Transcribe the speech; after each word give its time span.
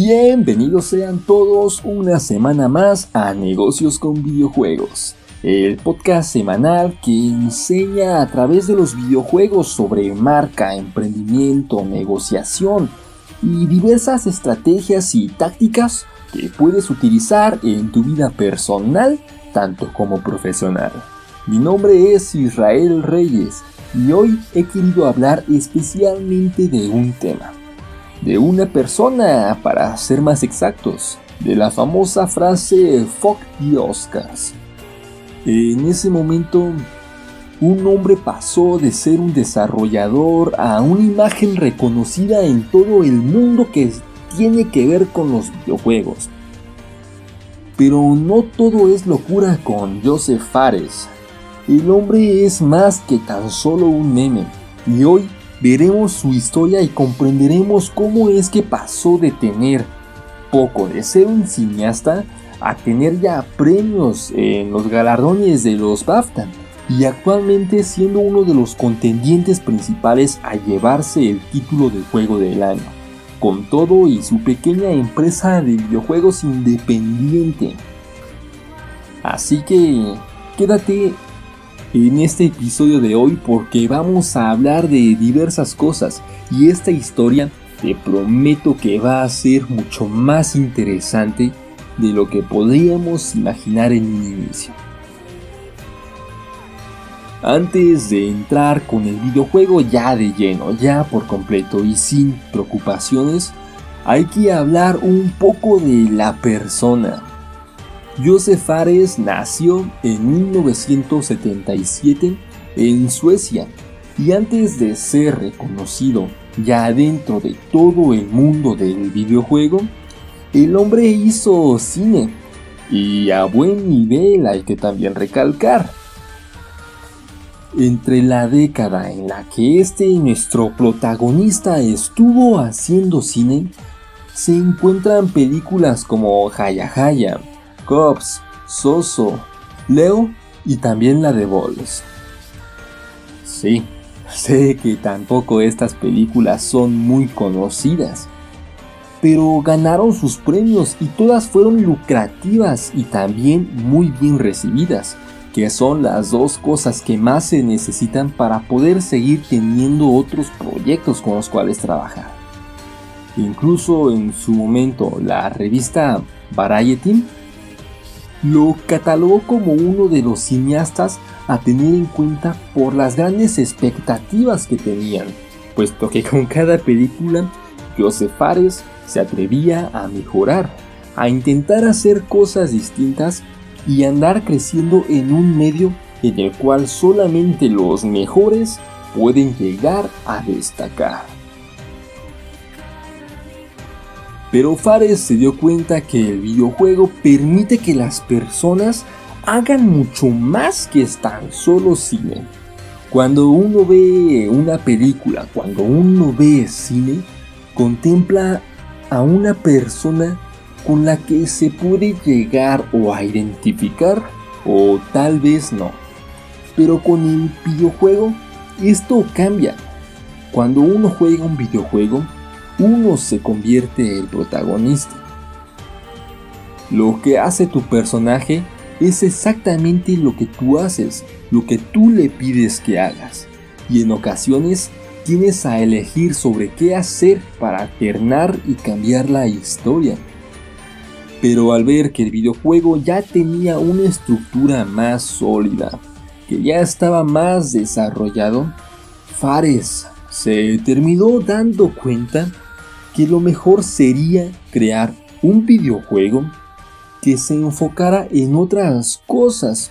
Bienvenidos 0.00 0.84
sean 0.84 1.18
todos 1.18 1.80
una 1.82 2.20
semana 2.20 2.68
más 2.68 3.08
a 3.14 3.34
Negocios 3.34 3.98
con 3.98 4.22
Videojuegos, 4.22 5.16
el 5.42 5.76
podcast 5.76 6.32
semanal 6.32 6.96
que 7.02 7.10
enseña 7.10 8.22
a 8.22 8.28
través 8.28 8.68
de 8.68 8.74
los 8.74 8.94
videojuegos 8.94 9.66
sobre 9.66 10.14
marca, 10.14 10.76
emprendimiento, 10.76 11.84
negociación 11.84 12.88
y 13.42 13.66
diversas 13.66 14.28
estrategias 14.28 15.16
y 15.16 15.26
tácticas 15.26 16.06
que 16.32 16.48
puedes 16.48 16.90
utilizar 16.90 17.58
en 17.64 17.90
tu 17.90 18.04
vida 18.04 18.30
personal 18.30 19.18
tanto 19.52 19.92
como 19.92 20.22
profesional. 20.22 20.92
Mi 21.48 21.58
nombre 21.58 22.12
es 22.12 22.36
Israel 22.36 23.02
Reyes 23.02 23.64
y 23.92 24.12
hoy 24.12 24.38
he 24.54 24.62
querido 24.62 25.08
hablar 25.08 25.42
especialmente 25.48 26.68
de 26.68 26.88
un 26.88 27.12
tema 27.14 27.57
de 28.22 28.38
una 28.38 28.66
persona, 28.66 29.58
para 29.62 29.96
ser 29.96 30.20
más 30.20 30.42
exactos, 30.42 31.18
de 31.40 31.54
la 31.54 31.70
famosa 31.70 32.26
frase 32.26 33.04
Fuck 33.20 33.38
the 33.60 33.78
Oscars. 33.78 34.54
En 35.44 35.86
ese 35.88 36.10
momento, 36.10 36.72
un 37.60 37.86
hombre 37.86 38.16
pasó 38.16 38.78
de 38.78 38.92
ser 38.92 39.20
un 39.20 39.32
desarrollador 39.32 40.54
a 40.58 40.80
una 40.80 41.00
imagen 41.00 41.56
reconocida 41.56 42.44
en 42.44 42.68
todo 42.70 43.02
el 43.02 43.12
mundo 43.12 43.70
que 43.72 43.92
tiene 44.36 44.68
que 44.68 44.86
ver 44.86 45.06
con 45.06 45.32
los 45.32 45.50
videojuegos. 45.52 46.28
Pero 47.76 48.14
no 48.14 48.42
todo 48.42 48.92
es 48.92 49.06
locura 49.06 49.58
con 49.62 50.02
Joseph 50.02 50.42
Fares. 50.42 51.08
El 51.68 51.90
hombre 51.90 52.44
es 52.44 52.60
más 52.60 53.00
que 53.00 53.18
tan 53.18 53.50
solo 53.50 53.86
un 53.86 54.12
meme. 54.12 54.44
Y 54.86 55.04
hoy 55.04 55.28
veremos 55.60 56.12
su 56.12 56.32
historia 56.32 56.80
y 56.82 56.88
comprenderemos 56.88 57.90
cómo 57.90 58.28
es 58.28 58.48
que 58.48 58.62
pasó 58.62 59.18
de 59.18 59.30
tener 59.30 59.84
poco, 60.50 60.88
de 60.88 61.02
ser 61.02 61.26
un 61.26 61.46
cineasta, 61.46 62.24
a 62.60 62.74
tener 62.74 63.20
ya 63.20 63.44
premios 63.56 64.32
en 64.34 64.70
los 64.70 64.88
galardones 64.88 65.62
de 65.62 65.72
los 65.72 66.04
BAFTA 66.04 66.48
y 66.88 67.04
actualmente 67.04 67.84
siendo 67.84 68.18
uno 68.18 68.44
de 68.44 68.54
los 68.54 68.74
contendientes 68.74 69.60
principales 69.60 70.40
a 70.42 70.54
llevarse 70.56 71.30
el 71.30 71.40
título 71.52 71.90
de 71.90 72.02
juego 72.10 72.38
del 72.38 72.62
año, 72.62 72.82
con 73.38 73.68
todo 73.68 74.06
y 74.06 74.22
su 74.22 74.42
pequeña 74.42 74.90
empresa 74.90 75.60
de 75.60 75.72
videojuegos 75.72 76.44
independiente. 76.44 77.74
Así 79.22 79.62
que 79.62 80.14
quédate 80.56 81.12
en 81.94 82.18
este 82.18 82.46
episodio 82.46 83.00
de 83.00 83.14
hoy 83.14 83.38
porque 83.46 83.88
vamos 83.88 84.36
a 84.36 84.50
hablar 84.50 84.88
de 84.88 85.16
diversas 85.16 85.74
cosas 85.74 86.22
y 86.50 86.68
esta 86.68 86.90
historia 86.90 87.50
te 87.80 87.94
prometo 87.94 88.76
que 88.76 88.98
va 88.98 89.22
a 89.22 89.28
ser 89.28 89.68
mucho 89.68 90.06
más 90.06 90.56
interesante 90.56 91.52
de 91.96 92.08
lo 92.08 92.28
que 92.28 92.42
podríamos 92.42 93.34
imaginar 93.34 93.92
en 93.92 94.04
un 94.04 94.24
inicio. 94.24 94.72
Antes 97.42 98.10
de 98.10 98.28
entrar 98.28 98.82
con 98.82 99.06
el 99.06 99.14
videojuego 99.16 99.80
ya 99.80 100.16
de 100.16 100.32
lleno, 100.32 100.72
ya 100.72 101.04
por 101.04 101.26
completo 101.26 101.84
y 101.84 101.94
sin 101.94 102.32
preocupaciones, 102.52 103.52
hay 104.04 104.24
que 104.24 104.52
hablar 104.52 104.98
un 105.02 105.32
poco 105.38 105.78
de 105.78 106.10
la 106.10 106.34
persona, 106.36 107.22
Josef 108.24 108.62
Fares 108.64 109.18
nació 109.18 109.90
en 110.02 110.48
1977 110.50 112.36
en 112.76 113.10
Suecia 113.10 113.68
y 114.18 114.32
antes 114.32 114.80
de 114.80 114.96
ser 114.96 115.38
reconocido 115.38 116.26
ya 116.64 116.92
dentro 116.92 117.38
de 117.38 117.56
todo 117.70 118.12
el 118.12 118.26
mundo 118.26 118.74
del 118.74 119.10
videojuego, 119.10 119.80
el 120.52 120.74
hombre 120.74 121.06
hizo 121.06 121.78
cine 121.78 122.30
y 122.90 123.30
a 123.30 123.44
buen 123.44 123.88
nivel 123.88 124.46
hay 124.48 124.62
que 124.62 124.74
también 124.74 125.14
recalcar. 125.14 125.90
Entre 127.78 128.22
la 128.22 128.48
década 128.48 129.12
en 129.12 129.28
la 129.28 129.44
que 129.54 129.78
este 129.78 130.08
nuestro 130.08 130.76
protagonista 130.76 131.78
estuvo 131.78 132.58
haciendo 132.58 133.22
cine, 133.22 133.70
se 134.34 134.56
encuentran 134.56 135.28
películas 135.28 136.04
como 136.04 136.50
Haya 136.50 136.90
Haya, 137.88 138.12
Cops, 138.18 138.42
Soso, 138.66 139.40
Leo 139.88 140.30
y 140.64 140.76
también 140.76 141.22
la 141.22 141.32
de 141.32 141.46
Bols. 141.46 142.02
Sí, 143.44 143.82
sé 144.28 144.76
que 144.76 144.96
tampoco 144.96 145.60
estas 145.60 145.94
películas 145.94 146.62
son 146.62 146.94
muy 146.94 147.26
conocidas, 147.26 148.28
pero 149.22 149.62
ganaron 149.62 150.12
sus 150.12 150.36
premios 150.36 150.96
y 151.00 151.06
todas 151.06 151.48
fueron 151.48 151.82
lucrativas 151.82 152.92
y 152.94 153.04
también 153.04 153.68
muy 153.74 154.12
bien 154.20 154.38
recibidas, 154.38 155.16
que 155.54 155.70
son 155.70 156.02
las 156.02 156.30
dos 156.30 156.58
cosas 156.58 157.00
que 157.00 157.16
más 157.16 157.46
se 157.46 157.62
necesitan 157.62 158.30
para 158.30 158.60
poder 158.60 159.00
seguir 159.02 159.42
teniendo 159.48 160.12
otros 160.12 160.48
proyectos 160.58 161.20
con 161.22 161.36
los 161.36 161.48
cuales 161.48 161.78
trabajar. 161.78 162.36
Incluso 163.36 164.10
en 164.10 164.32
su 164.32 164.52
momento 164.52 165.18
la 165.22 165.48
revista 165.48 166.20
Variety 166.50 167.24
lo 168.42 168.76
catalogó 168.86 169.40
como 169.40 169.72
uno 169.72 170.08
de 170.08 170.22
los 170.22 170.40
cineastas 170.40 171.18
a 171.46 171.58
tener 171.58 171.94
en 171.94 172.04
cuenta 172.04 172.56
por 172.74 172.94
las 172.94 173.16
grandes 173.16 173.58
expectativas 173.58 174.66
que 174.66 174.76
tenían, 174.76 175.26
puesto 175.74 176.08
que 176.08 176.22
con 176.22 176.46
cada 176.46 176.78
película 176.78 177.50
Joseph 177.96 178.32
Fares 178.38 178.84
se 179.06 179.20
atrevía 179.20 179.90
a 179.92 180.06
mejorar, 180.08 180.70
a 181.16 181.28
intentar 181.28 181.84
hacer 181.84 182.22
cosas 182.24 182.72
distintas 182.72 183.42
y 183.86 184.04
andar 184.04 184.44
creciendo 184.44 185.04
en 185.08 185.32
un 185.32 185.56
medio 185.56 185.92
en 186.22 186.38
el 186.38 186.52
cual 186.52 186.88
solamente 186.88 187.68
los 187.68 188.04
mejores 188.04 188.78
pueden 189.16 189.56
llegar 189.56 190.08
a 190.26 190.42
destacar. 190.42 191.22
Pero 194.50 194.76
Fares 194.76 195.20
se 195.20 195.36
dio 195.36 195.56
cuenta 195.56 196.00
que 196.00 196.30
el 196.30 196.40
videojuego 196.40 197.10
permite 197.22 197.78
que 197.78 197.94
las 197.94 198.20
personas 198.20 199.04
hagan 199.44 199.86
mucho 199.88 200.26
más 200.28 200.86
que 200.86 201.04
tan 201.20 201.52
solo 201.52 201.94
cine. 201.96 202.44
Cuando 203.10 203.48
uno 203.48 203.84
ve 203.84 204.48
una 204.50 204.78
película, 204.78 205.46
cuando 205.52 205.82
uno 205.82 206.34
ve 206.36 206.66
cine, 206.68 207.20
contempla 207.74 208.62
a 209.10 209.22
una 209.22 209.54
persona 209.54 210.38
con 210.86 211.04
la 211.04 211.16
que 211.16 211.46
se 211.46 211.70
puede 211.70 212.14
llegar 212.24 212.84
o 212.92 213.12
a 213.12 213.22
identificar 213.22 214.22
o 214.64 214.98
tal 215.12 215.40
vez 215.40 215.72
no. 215.72 215.92
Pero 216.76 217.02
con 217.02 217.26
el 217.26 217.50
videojuego 217.64 218.32
esto 218.82 219.24
cambia. 219.34 219.74
Cuando 220.52 220.80
uno 220.80 221.08
juega 221.08 221.44
un 221.44 221.56
videojuego, 221.56 222.24
uno 222.78 223.16
se 223.16 223.40
convierte 223.40 224.18
el 224.18 224.26
protagonista. 224.26 225.16
Lo 226.90 227.20
que 227.22 227.38
hace 227.38 227.66
tu 227.66 227.82
personaje 227.82 228.62
es 229.00 229.22
exactamente 229.22 230.16
lo 230.16 230.36
que 230.36 230.46
tú 230.46 230.78
haces, 230.78 231.24
lo 231.50 231.66
que 231.66 231.78
tú 231.78 232.10
le 232.10 232.30
pides 232.30 232.80
que 232.80 232.98
hagas. 232.98 233.46
Y 233.90 234.02
en 234.02 234.12
ocasiones 234.12 234.90
tienes 235.24 235.66
a 235.66 235.80
elegir 235.80 236.34
sobre 236.34 236.70
qué 236.70 236.96
hacer 236.96 237.40
para 237.58 237.78
alternar 237.78 238.58
y 238.66 238.74
cambiar 238.74 239.28
la 239.28 239.46
historia. 239.46 240.16
Pero 241.42 241.72
al 241.72 241.84
ver 241.84 242.12
que 242.12 242.24
el 242.24 242.30
videojuego 242.30 242.96
ya 242.96 243.22
tenía 243.22 243.78
una 243.78 244.08
estructura 244.08 244.84
más 244.84 245.22
sólida, 245.22 245.98
que 246.48 246.62
ya 246.62 246.80
estaba 246.80 247.22
más 247.22 247.72
desarrollado, 247.72 248.72
Fares 249.36 250.06
se 250.30 250.78
terminó 250.78 251.40
dando 251.40 251.94
cuenta 251.94 252.50
que 253.18 253.26
lo 253.26 253.40
mejor 253.40 253.82
sería 253.82 254.48
crear 254.70 255.12
un 255.42 255.66
videojuego 255.66 256.44
que 257.20 257.36
se 257.36 257.54
enfocara 257.54 258.28
en 258.30 258.54
otras 258.54 259.20
cosas. 259.26 259.90